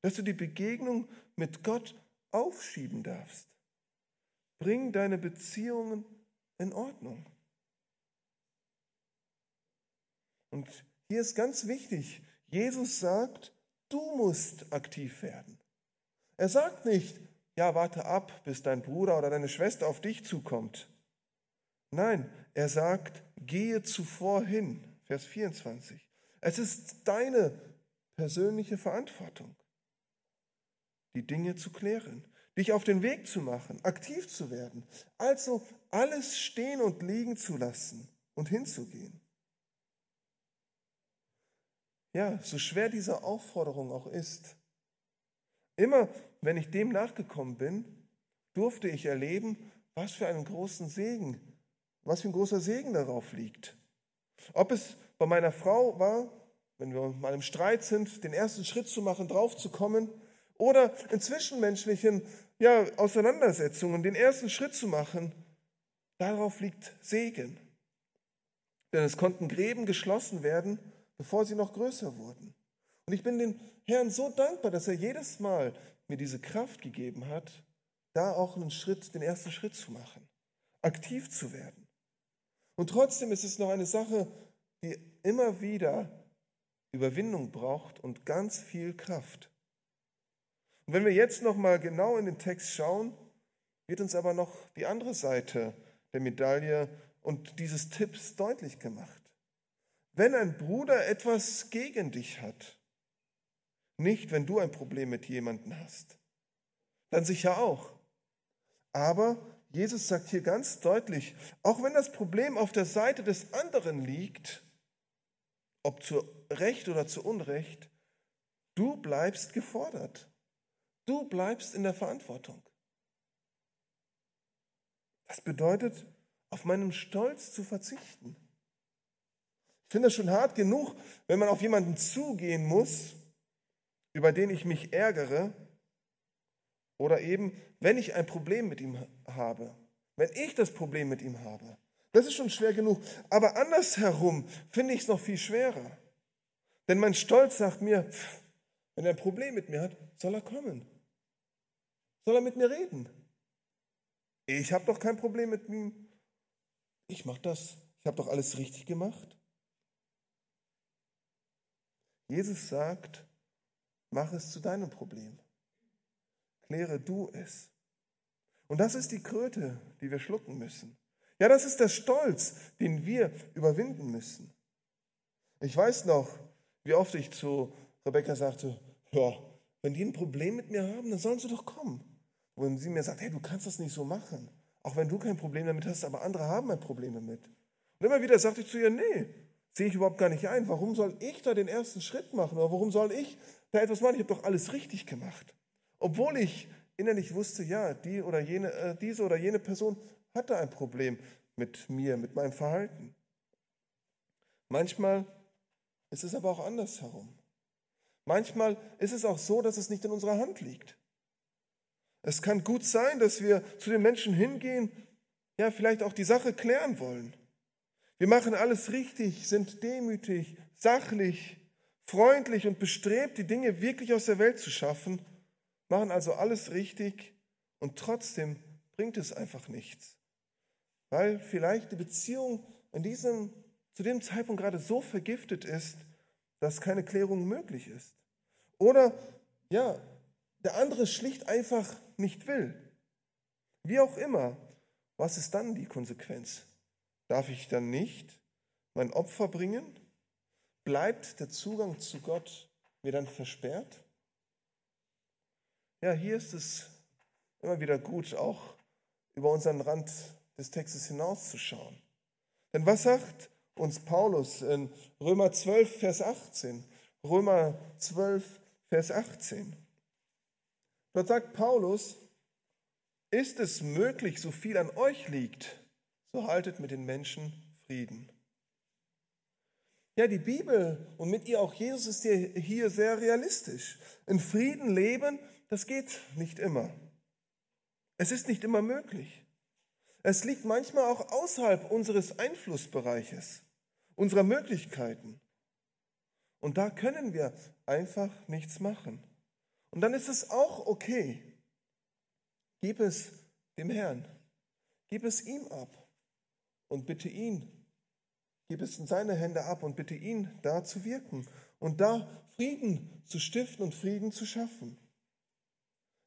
Dass 0.00 0.14
du 0.14 0.22
die 0.22 0.32
Begegnung 0.32 1.08
mit 1.36 1.62
Gott 1.62 1.94
aufschieben 2.30 3.02
darfst. 3.02 3.48
Bring 4.60 4.92
deine 4.92 5.18
Beziehungen 5.18 6.04
in 6.58 6.72
Ordnung. 6.72 7.26
Und 10.50 10.68
hier 11.08 11.20
ist 11.20 11.34
ganz 11.34 11.66
wichtig, 11.66 12.22
Jesus 12.46 13.00
sagt, 13.00 13.52
du 13.92 14.16
musst 14.16 14.72
aktiv 14.72 15.22
werden. 15.22 15.58
Er 16.36 16.48
sagt 16.48 16.86
nicht, 16.86 17.20
ja, 17.56 17.74
warte 17.74 18.04
ab, 18.06 18.32
bis 18.44 18.62
dein 18.62 18.82
Bruder 18.82 19.18
oder 19.18 19.30
deine 19.30 19.48
Schwester 19.48 19.86
auf 19.86 20.00
dich 20.00 20.24
zukommt. 20.24 20.88
Nein, 21.90 22.30
er 22.54 22.68
sagt, 22.68 23.22
gehe 23.36 23.82
zuvor 23.82 24.44
hin. 24.44 24.84
Vers 25.04 25.24
24. 25.24 26.08
Es 26.40 26.58
ist 26.58 27.06
deine 27.06 27.52
persönliche 28.16 28.78
Verantwortung, 28.78 29.54
die 31.14 31.26
Dinge 31.26 31.54
zu 31.54 31.70
klären, 31.70 32.24
dich 32.56 32.72
auf 32.72 32.84
den 32.84 33.02
Weg 33.02 33.26
zu 33.26 33.40
machen, 33.40 33.78
aktiv 33.84 34.28
zu 34.28 34.50
werden, 34.50 34.86
also 35.18 35.66
alles 35.90 36.38
stehen 36.38 36.80
und 36.80 37.02
liegen 37.02 37.36
zu 37.36 37.56
lassen 37.56 38.08
und 38.34 38.48
hinzugehen. 38.48 39.21
Ja, 42.14 42.38
so 42.42 42.58
schwer 42.58 42.88
diese 42.88 43.22
Aufforderung 43.22 43.90
auch 43.90 44.06
ist, 44.06 44.56
immer 45.76 46.08
wenn 46.42 46.56
ich 46.56 46.70
dem 46.70 46.90
nachgekommen 46.90 47.56
bin, 47.56 47.84
durfte 48.54 48.88
ich 48.88 49.06
erleben, 49.06 49.56
was 49.94 50.12
für 50.12 50.26
einen 50.26 50.44
großen 50.44 50.88
Segen, 50.88 51.40
was 52.04 52.22
für 52.22 52.28
ein 52.28 52.32
großer 52.32 52.60
Segen 52.60 52.92
darauf 52.92 53.32
liegt. 53.32 53.76
Ob 54.52 54.72
es 54.72 54.96
bei 55.18 55.26
meiner 55.26 55.52
Frau 55.52 55.98
war, 55.98 56.28
wenn 56.78 56.92
wir 56.92 57.08
mal 57.10 57.32
im 57.32 57.42
Streit 57.42 57.84
sind, 57.84 58.24
den 58.24 58.32
ersten 58.32 58.64
Schritt 58.64 58.88
zu 58.88 59.02
machen, 59.02 59.28
draufzukommen, 59.28 60.10
oder 60.58 60.92
in 61.10 61.20
zwischenmenschlichen 61.20 62.22
ja, 62.58 62.84
Auseinandersetzungen 62.96 64.02
den 64.02 64.14
ersten 64.14 64.50
Schritt 64.50 64.74
zu 64.74 64.86
machen, 64.86 65.32
darauf 66.18 66.60
liegt 66.60 66.92
Segen. 67.00 67.58
Denn 68.92 69.02
es 69.02 69.16
konnten 69.16 69.48
Gräben 69.48 69.86
geschlossen 69.86 70.42
werden, 70.42 70.78
bevor 71.22 71.44
sie 71.44 71.54
noch 71.54 71.72
größer 71.72 72.16
wurden. 72.16 72.52
Und 73.06 73.14
ich 73.14 73.22
bin 73.22 73.38
dem 73.38 73.60
Herrn 73.86 74.10
so 74.10 74.30
dankbar, 74.30 74.72
dass 74.72 74.88
er 74.88 74.94
jedes 74.94 75.38
Mal 75.38 75.72
mir 76.08 76.16
diese 76.16 76.40
Kraft 76.40 76.82
gegeben 76.82 77.28
hat, 77.28 77.62
da 78.12 78.32
auch 78.32 78.56
einen 78.56 78.72
Schritt, 78.72 79.14
den 79.14 79.22
ersten 79.22 79.52
Schritt 79.52 79.76
zu 79.76 79.92
machen, 79.92 80.28
aktiv 80.84 81.30
zu 81.30 81.52
werden. 81.52 81.86
Und 82.76 82.90
trotzdem 82.90 83.30
ist 83.30 83.44
es 83.44 83.60
noch 83.60 83.68
eine 83.68 83.86
Sache, 83.86 84.26
die 84.82 84.98
immer 85.22 85.60
wieder 85.60 86.10
Überwindung 86.90 87.52
braucht 87.52 88.00
und 88.00 88.26
ganz 88.26 88.58
viel 88.58 88.92
Kraft. 88.92 89.48
Und 90.88 90.94
wenn 90.94 91.04
wir 91.04 91.12
jetzt 91.12 91.40
noch 91.42 91.54
mal 91.54 91.78
genau 91.78 92.16
in 92.16 92.26
den 92.26 92.38
Text 92.38 92.72
schauen, 92.72 93.16
wird 93.86 94.00
uns 94.00 94.16
aber 94.16 94.34
noch 94.34 94.52
die 94.74 94.86
andere 94.86 95.14
Seite 95.14 95.72
der 96.12 96.20
Medaille 96.20 96.88
und 97.22 97.60
dieses 97.60 97.90
Tipps 97.90 98.34
deutlich 98.34 98.80
gemacht. 98.80 99.21
Wenn 100.14 100.34
ein 100.34 100.58
Bruder 100.58 101.06
etwas 101.06 101.70
gegen 101.70 102.10
dich 102.10 102.40
hat, 102.40 102.78
nicht 103.96 104.30
wenn 104.30 104.46
du 104.46 104.58
ein 104.58 104.70
Problem 104.70 105.10
mit 105.10 105.26
jemandem 105.26 105.78
hast, 105.78 106.18
dann 107.10 107.24
sicher 107.24 107.58
auch. 107.58 107.98
Aber 108.92 109.40
Jesus 109.70 110.08
sagt 110.08 110.28
hier 110.28 110.42
ganz 110.42 110.80
deutlich, 110.80 111.34
auch 111.62 111.82
wenn 111.82 111.94
das 111.94 112.12
Problem 112.12 112.58
auf 112.58 112.72
der 112.72 112.84
Seite 112.84 113.22
des 113.22 113.54
anderen 113.54 114.04
liegt, 114.04 114.62
ob 115.82 116.02
zu 116.02 116.18
Recht 116.50 116.88
oder 116.88 117.06
zu 117.06 117.24
Unrecht, 117.24 117.90
du 118.74 118.96
bleibst 118.96 119.54
gefordert. 119.54 120.30
Du 121.06 121.28
bleibst 121.28 121.74
in 121.74 121.82
der 121.82 121.94
Verantwortung. 121.94 122.62
Das 125.26 125.40
bedeutet, 125.40 126.06
auf 126.50 126.64
meinen 126.64 126.92
Stolz 126.92 127.52
zu 127.52 127.64
verzichten. 127.64 128.36
Ich 129.92 129.94
finde 129.94 130.08
es 130.08 130.14
schon 130.14 130.30
hart 130.30 130.54
genug, 130.54 130.96
wenn 131.26 131.38
man 131.38 131.50
auf 131.50 131.60
jemanden 131.60 131.98
zugehen 131.98 132.64
muss, 132.64 133.12
über 134.14 134.32
den 134.32 134.48
ich 134.48 134.64
mich 134.64 134.90
ärgere, 134.90 135.52
oder 136.96 137.20
eben, 137.20 137.52
wenn 137.78 137.98
ich 137.98 138.14
ein 138.14 138.24
Problem 138.24 138.70
mit 138.70 138.80
ihm 138.80 138.96
habe, 139.26 139.76
wenn 140.16 140.30
ich 140.32 140.54
das 140.54 140.72
Problem 140.72 141.10
mit 141.10 141.20
ihm 141.20 141.38
habe. 141.40 141.76
Das 142.12 142.24
ist 142.24 142.32
schon 142.32 142.48
schwer 142.48 142.72
genug. 142.72 143.02
Aber 143.28 143.54
andersherum 143.58 144.48
finde 144.70 144.94
ich 144.94 145.02
es 145.02 145.08
noch 145.08 145.20
viel 145.20 145.36
schwerer. 145.36 145.98
Denn 146.88 146.96
mein 146.96 147.12
Stolz 147.12 147.58
sagt 147.58 147.82
mir, 147.82 148.08
wenn 148.94 149.04
er 149.04 149.10
ein 149.10 149.16
Problem 149.16 149.54
mit 149.54 149.68
mir 149.68 149.82
hat, 149.82 149.94
soll 150.16 150.32
er 150.32 150.40
kommen. 150.40 150.86
Soll 152.24 152.36
er 152.36 152.40
mit 152.40 152.56
mir 152.56 152.70
reden? 152.70 153.10
Ich 154.46 154.72
habe 154.72 154.86
doch 154.86 154.98
kein 154.98 155.18
Problem 155.18 155.50
mit 155.50 155.68
ihm. 155.68 156.08
Ich 157.08 157.26
mache 157.26 157.42
das. 157.42 157.76
Ich 158.00 158.06
habe 158.06 158.16
doch 158.16 158.28
alles 158.28 158.56
richtig 158.56 158.86
gemacht. 158.86 159.36
Jesus 162.32 162.70
sagt, 162.70 163.26
mach 164.10 164.32
es 164.32 164.52
zu 164.52 164.60
deinem 164.60 164.88
Problem. 164.88 165.38
Kläre 166.62 166.98
du 166.98 167.30
es. 167.34 167.68
Und 168.68 168.78
das 168.78 168.94
ist 168.94 169.12
die 169.12 169.22
Kröte, 169.22 169.78
die 170.00 170.10
wir 170.10 170.18
schlucken 170.18 170.56
müssen. 170.56 170.96
Ja, 171.38 171.48
das 171.50 171.66
ist 171.66 171.78
der 171.78 171.90
Stolz, 171.90 172.54
den 172.80 173.04
wir 173.04 173.30
überwinden 173.52 174.10
müssen. 174.10 174.50
Ich 175.60 175.76
weiß 175.76 176.06
noch, 176.06 176.38
wie 176.84 176.94
oft 176.94 177.14
ich 177.16 177.30
zu 177.32 177.70
Rebecca 178.06 178.34
sagte, 178.34 178.80
ja, 179.10 179.34
wenn 179.82 179.92
die 179.92 180.02
ein 180.02 180.14
Problem 180.14 180.56
mit 180.56 180.70
mir 180.70 180.84
haben, 180.84 181.10
dann 181.10 181.18
sollen 181.18 181.38
sie 181.38 181.48
doch 181.48 181.66
kommen. 181.66 182.02
Wenn 182.56 182.78
sie 182.78 182.88
mir 182.88 183.02
sagt, 183.02 183.20
hey, 183.20 183.28
du 183.28 183.40
kannst 183.40 183.66
das 183.66 183.78
nicht 183.78 183.92
so 183.92 184.04
machen. 184.04 184.48
Auch 184.82 184.96
wenn 184.96 185.08
du 185.10 185.18
kein 185.18 185.36
Problem 185.36 185.66
damit 185.66 185.84
hast, 185.84 186.02
aber 186.02 186.22
andere 186.22 186.44
haben 186.44 186.70
ein 186.70 186.80
Problem 186.80 187.12
damit. 187.12 187.44
Und 187.98 188.06
immer 188.06 188.22
wieder 188.22 188.38
sagte 188.38 188.62
ich 188.62 188.68
zu 188.68 188.80
ihr, 188.80 188.88
nee, 188.88 189.28
sehe 189.76 189.86
ich 189.86 189.94
überhaupt 189.94 190.18
gar 190.18 190.28
nicht 190.28 190.48
ein. 190.48 190.68
Warum 190.68 190.94
soll 190.94 191.16
ich 191.20 191.42
da 191.42 191.54
den 191.54 191.68
ersten 191.68 192.00
Schritt 192.00 192.32
machen? 192.34 192.58
Oder 192.58 192.70
warum 192.70 192.90
soll 192.90 193.12
ich 193.12 193.38
da 193.70 193.80
etwas 193.80 194.00
machen? 194.00 194.14
Ich 194.14 194.22
habe 194.22 194.34
doch 194.34 194.44
alles 194.44 194.72
richtig 194.72 195.06
gemacht. 195.06 195.54
Obwohl 195.98 196.36
ich 196.36 196.68
innerlich 196.96 197.34
wusste, 197.34 197.62
ja, 197.62 197.94
die 197.94 198.22
oder 198.22 198.40
jene, 198.40 198.72
äh, 198.72 198.96
diese 198.96 199.24
oder 199.24 199.36
jene 199.36 199.58
Person 199.58 199.96
hatte 200.34 200.56
ein 200.56 200.70
Problem 200.70 201.18
mit 201.56 201.88
mir, 201.88 202.16
mit 202.16 202.34
meinem 202.34 202.52
Verhalten. 202.52 203.14
Manchmal 204.68 205.26
ist 206.10 206.24
es 206.24 206.34
aber 206.34 206.50
auch 206.50 206.60
andersherum. 206.60 207.28
Manchmal 208.26 208.76
ist 208.98 209.12
es 209.12 209.24
auch 209.24 209.38
so, 209.38 209.62
dass 209.62 209.76
es 209.76 209.90
nicht 209.90 210.04
in 210.04 210.10
unserer 210.10 210.38
Hand 210.38 210.60
liegt. 210.60 210.96
Es 212.24 212.40
kann 212.40 212.62
gut 212.62 212.84
sein, 212.84 213.18
dass 213.18 213.42
wir 213.42 213.62
zu 213.78 213.90
den 213.90 214.02
Menschen 214.02 214.32
hingehen, 214.32 214.92
ja, 215.58 215.70
vielleicht 215.70 216.02
auch 216.02 216.12
die 216.12 216.24
Sache 216.24 216.52
klären 216.52 216.98
wollen. 217.00 217.34
Wir 218.22 218.28
machen 218.28 218.54
alles 218.54 218.92
richtig, 218.92 219.48
sind 219.48 219.82
demütig, 219.82 220.56
sachlich, 220.76 221.56
freundlich 222.04 222.68
und 222.68 222.78
bestrebt, 222.78 223.36
die 223.36 223.48
Dinge 223.48 223.80
wirklich 223.80 224.14
aus 224.14 224.26
der 224.26 224.38
Welt 224.38 224.60
zu 224.60 224.70
schaffen, 224.70 225.20
machen 225.88 226.12
also 226.12 226.34
alles 226.34 226.70
richtig 226.70 227.34
und 227.80 227.98
trotzdem 227.98 228.60
bringt 228.92 229.16
es 229.16 229.32
einfach 229.32 229.66
nichts. 229.66 230.18
Weil 231.10 231.40
vielleicht 231.40 231.90
die 231.90 231.96
Beziehung 231.96 232.64
in 232.92 233.02
diesem, 233.02 233.52
zu 233.92 234.04
dem 234.04 234.22
Zeitpunkt 234.22 234.62
gerade 234.62 234.78
so 234.78 235.00
vergiftet 235.00 235.64
ist, 235.64 235.96
dass 236.60 236.80
keine 236.80 237.04
Klärung 237.04 237.48
möglich 237.48 237.88
ist. 237.88 238.14
Oder 238.78 239.12
ja, 239.68 240.00
der 240.62 240.76
andere 240.76 241.08
schlicht 241.08 241.48
einfach 241.48 241.92
nicht 242.18 242.46
will. 242.46 242.72
Wie 243.82 243.98
auch 243.98 244.16
immer, 244.16 244.56
was 245.16 245.38
ist 245.38 245.52
dann 245.54 245.74
die 245.74 245.86
Konsequenz? 245.86 246.62
Darf 247.32 247.48
ich 247.48 247.66
dann 247.66 247.88
nicht 247.88 248.38
mein 248.92 249.10
Opfer 249.14 249.48
bringen? 249.48 249.86
Bleibt 250.84 251.40
der 251.40 251.48
Zugang 251.48 251.98
zu 251.98 252.20
Gott 252.20 252.68
mir 253.00 253.10
dann 253.10 253.26
versperrt? 253.26 254.04
Ja, 256.02 256.12
hier 256.12 256.36
ist 256.36 256.52
es 256.52 256.90
immer 257.62 257.80
wieder 257.80 257.96
gut, 257.98 258.34
auch 258.34 258.74
über 259.34 259.50
unseren 259.50 259.80
Rand 259.80 260.12
des 260.58 260.70
Textes 260.70 261.06
hinauszuschauen. 261.06 261.96
Denn 262.74 262.84
was 262.84 263.04
sagt 263.04 263.48
uns 263.76 263.98
Paulus 263.98 264.60
in 264.60 264.92
Römer 265.18 265.52
12, 265.52 266.00
Vers 266.00 266.20
18? 266.20 266.84
Römer 267.24 267.78
12, 267.96 268.60
Vers 268.90 269.10
18. 269.10 269.74
Dort 271.14 271.28
sagt 271.28 271.54
Paulus, 271.54 272.18
ist 273.30 273.58
es 273.58 273.80
möglich, 273.80 274.38
so 274.38 274.50
viel 274.50 274.76
an 274.76 274.90
euch 274.90 275.28
liegt, 275.28 275.81
so 276.32 276.46
haltet 276.46 276.80
mit 276.80 276.90
den 276.90 277.04
Menschen 277.04 277.52
Frieden. 277.86 278.30
Ja, 280.16 280.26
die 280.26 280.38
Bibel 280.38 281.14
und 281.18 281.30
mit 281.30 281.46
ihr 281.46 281.60
auch 281.60 281.74
Jesus 281.74 282.06
ist 282.06 282.22
hier 282.62 282.90
sehr 282.90 283.20
realistisch. 283.20 283.98
In 284.26 284.40
Frieden 284.40 284.94
leben, 284.94 285.38
das 285.68 285.86
geht 285.86 286.20
nicht 286.36 286.58
immer. 286.58 286.90
Es 288.18 288.30
ist 288.30 288.48
nicht 288.48 288.64
immer 288.64 288.82
möglich. 288.82 289.44
Es 290.22 290.44
liegt 290.44 290.64
manchmal 290.64 291.04
auch 291.04 291.32
außerhalb 291.32 291.90
unseres 291.90 292.38
Einflussbereiches, 292.38 293.62
unserer 294.14 294.42
Möglichkeiten. 294.42 295.40
Und 296.60 296.78
da 296.78 296.90
können 296.90 297.32
wir 297.32 297.52
einfach 297.86 298.30
nichts 298.48 298.80
machen. 298.80 299.22
Und 299.90 300.00
dann 300.02 300.14
ist 300.14 300.28
es 300.28 300.50
auch 300.50 300.86
okay. 300.86 301.42
Gib 302.82 303.00
es 303.00 303.32
dem 303.78 303.90
Herrn. 303.90 304.26
Gib 305.10 305.24
es 305.24 305.44
ihm 305.44 305.66
ab 305.68 306.01
und 306.92 307.06
bitte 307.06 307.28
ihn. 307.28 307.68
Gib 308.68 308.80
es 308.82 308.98
in 308.98 309.06
seine 309.06 309.34
Hände 309.34 309.64
ab 309.64 309.82
und 309.82 309.96
bitte 309.96 310.14
ihn, 310.14 310.48
da 310.62 310.84
zu 310.84 311.04
wirken 311.04 311.46
und 311.78 312.00
da 312.00 312.28
Frieden 312.54 313.22
zu 313.26 313.40
stiften 313.40 313.84
und 313.84 313.94
Frieden 313.94 314.30
zu 314.30 314.46
schaffen. 314.46 314.96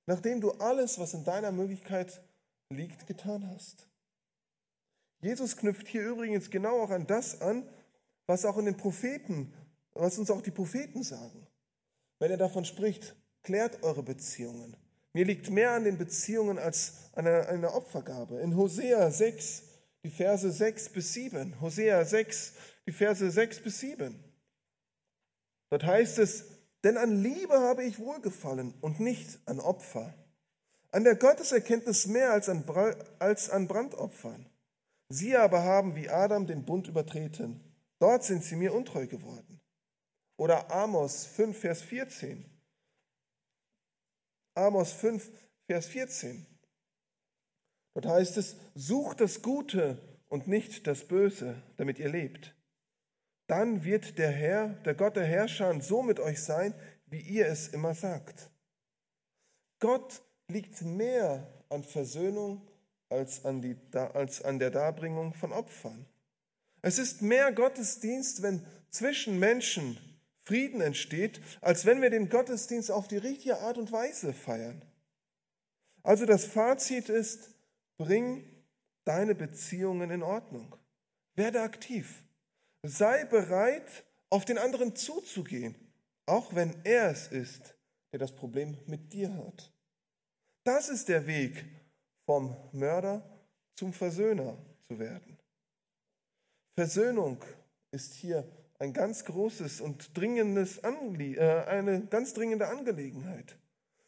Nachdem 0.06 0.41
du 0.41 0.51
alles, 0.51 0.99
was 0.99 1.13
in 1.13 1.23
deiner 1.23 1.51
Möglichkeit 1.51 2.21
liegt, 2.69 3.08
getan 3.08 3.49
hast. 3.49 3.88
Jesus 5.21 5.56
knüpft 5.56 5.88
hier 5.88 6.04
übrigens 6.04 6.49
genau 6.49 6.82
auch 6.82 6.91
an 6.91 7.08
das 7.08 7.41
an, 7.41 7.67
was 8.28 8.45
auch 8.45 8.58
in 8.58 8.65
den 8.65 8.78
Propheten, 8.78 9.54
was 9.93 10.19
uns 10.19 10.30
auch 10.30 10.41
die 10.41 10.51
Propheten 10.51 11.04
sagen. 11.04 11.47
Wenn 12.19 12.32
er 12.32 12.38
davon 12.38 12.65
spricht, 12.65 13.15
Klärt 13.45 13.84
eure 13.84 14.01
Beziehungen. 14.01 14.75
Mir 15.13 15.23
liegt 15.23 15.51
mehr 15.51 15.73
an 15.73 15.84
den 15.84 15.99
Beziehungen 15.99 16.58
als 16.58 17.12
an 17.13 17.28
einer, 17.28 17.75
Opfergabe. 17.75 18.39
In 18.39 18.56
Hosea 18.56 19.12
6, 19.12 19.62
die 20.05 20.11
Verse 20.11 20.51
6 20.51 20.89
bis 20.89 21.13
7. 21.13 21.59
Hosea 21.59 22.05
6, 22.05 22.53
die 22.85 22.91
Verse 22.91 23.31
6 23.31 23.59
bis 23.61 23.79
7. 23.79 24.23
Dort 25.71 25.83
heißt 25.83 26.19
es, 26.19 26.45
denn 26.83 26.95
an 26.97 27.23
Liebe 27.23 27.59
habe 27.59 27.83
ich 27.83 27.97
wohlgefallen 27.97 28.75
und 28.81 28.99
nicht 28.99 29.39
an 29.47 29.59
Opfer. 29.59 30.13
an 30.91 31.03
der 31.03 31.15
Gotteserkenntnis 31.15 32.05
mehr 32.05 32.31
als 32.31 32.49
an, 32.49 32.63
als 33.17 33.49
an 33.49 33.67
Brandopfern. 33.67 34.45
Sie 35.09 35.35
aber 35.35 35.63
haben 35.63 35.95
wie 35.95 36.07
Adam 36.07 36.45
den 36.45 36.63
Bund 36.63 36.87
übertreten. 36.87 37.59
Dort 37.97 38.23
sind 38.23 38.43
sie 38.43 38.55
mir 38.55 38.73
untreu 38.73 39.07
geworden. 39.07 39.59
Oder 40.37 40.71
Amos 40.71 41.25
5, 41.25 41.57
Vers 41.57 41.81
14. 41.81 42.45
Amos 44.53 44.93
5, 44.93 45.29
Vers 45.65 45.87
14. 45.87 46.45
Dort 47.95 48.08
heißt 48.08 48.38
es, 48.38 48.58
sucht 48.75 49.21
das 49.21 49.41
Gute 49.41 49.97
und 50.27 50.47
nicht 50.47 50.86
das 50.86 51.08
Böse, 51.08 51.63
damit 51.77 51.97
ihr 51.97 52.10
lebt. 52.10 52.53
Dann 53.47 53.86
wird 53.86 54.17
der 54.17 54.31
Herr, 54.31 54.67
der 54.84 54.95
Gott 54.95 55.15
der 55.15 55.25
Herrscher, 55.25 55.81
so 55.81 56.03
mit 56.03 56.19
euch 56.19 56.43
sein, 56.43 56.75
wie 57.08 57.21
ihr 57.21 57.47
es 57.47 57.69
immer 57.69 57.95
sagt. 57.95 58.49
Gott 59.79 60.21
liegt 60.49 60.81
mehr 60.81 61.47
an 61.69 61.84
Versöhnung 61.84 62.67
als 63.10 63.45
an, 63.45 63.62
die, 63.62 63.77
als 63.93 64.41
an 64.41 64.60
der 64.60 64.71
Darbringung 64.71 65.34
von 65.34 65.53
Opfern. 65.53 66.05
Es 66.81 66.99
ist 66.99 67.21
mehr 67.21 67.53
Gottesdienst, 67.53 68.41
wenn 68.41 68.65
zwischen 68.89 69.39
Menschen 69.39 69.97
Frieden 70.41 70.81
entsteht, 70.81 71.39
als 71.62 71.86
wenn 71.86 72.01
wir 72.01 72.10
den 72.10 72.29
Gottesdienst 72.29 72.91
auf 72.91 73.08
die 73.08 73.17
richtige 73.17 73.60
Art 73.60 73.77
und 73.77 73.91
Weise 73.91 74.34
feiern. 74.34 74.81
Also 76.03 76.25
das 76.25 76.45
Fazit 76.45 77.10
ist, 77.10 77.54
bring 77.97 78.43
deine 79.03 79.36
Beziehungen 79.36 80.12
in 80.12 80.23
Ordnung. 80.23 80.75
Werde 81.36 81.62
aktiv. 81.62 82.23
Sei 82.84 83.25
bereit, 83.25 84.03
auf 84.29 84.45
den 84.45 84.58
anderen 84.58 84.95
zuzugehen, 84.95 85.75
auch 86.25 86.53
wenn 86.55 86.75
er 86.84 87.10
es 87.10 87.27
ist, 87.27 87.75
der 88.12 88.19
das 88.19 88.36
Problem 88.36 88.77
mit 88.88 89.13
dir 89.13 89.34
hat. 89.34 89.71
Das 90.63 90.89
ist 90.89 91.10
der 91.10 91.27
Weg 91.27 91.63
vom 92.25 92.55
Mörder 92.71 93.23
zum 93.75 93.93
Versöhner 93.93 94.58
zu 94.88 94.99
werden. 94.99 95.38
Versöhnung 96.75 97.43
ist 97.91 98.13
hier 98.13 98.49
ein 98.79 98.93
ganz 98.93 99.23
großes 99.25 99.79
und 99.79 100.17
dringendes 100.17 100.84
Anlie 100.84 101.38
äh, 101.38 101.65
eine 101.65 102.05
ganz 102.08 102.34
dringende 102.34 102.67
Angelegenheit. 102.67 103.58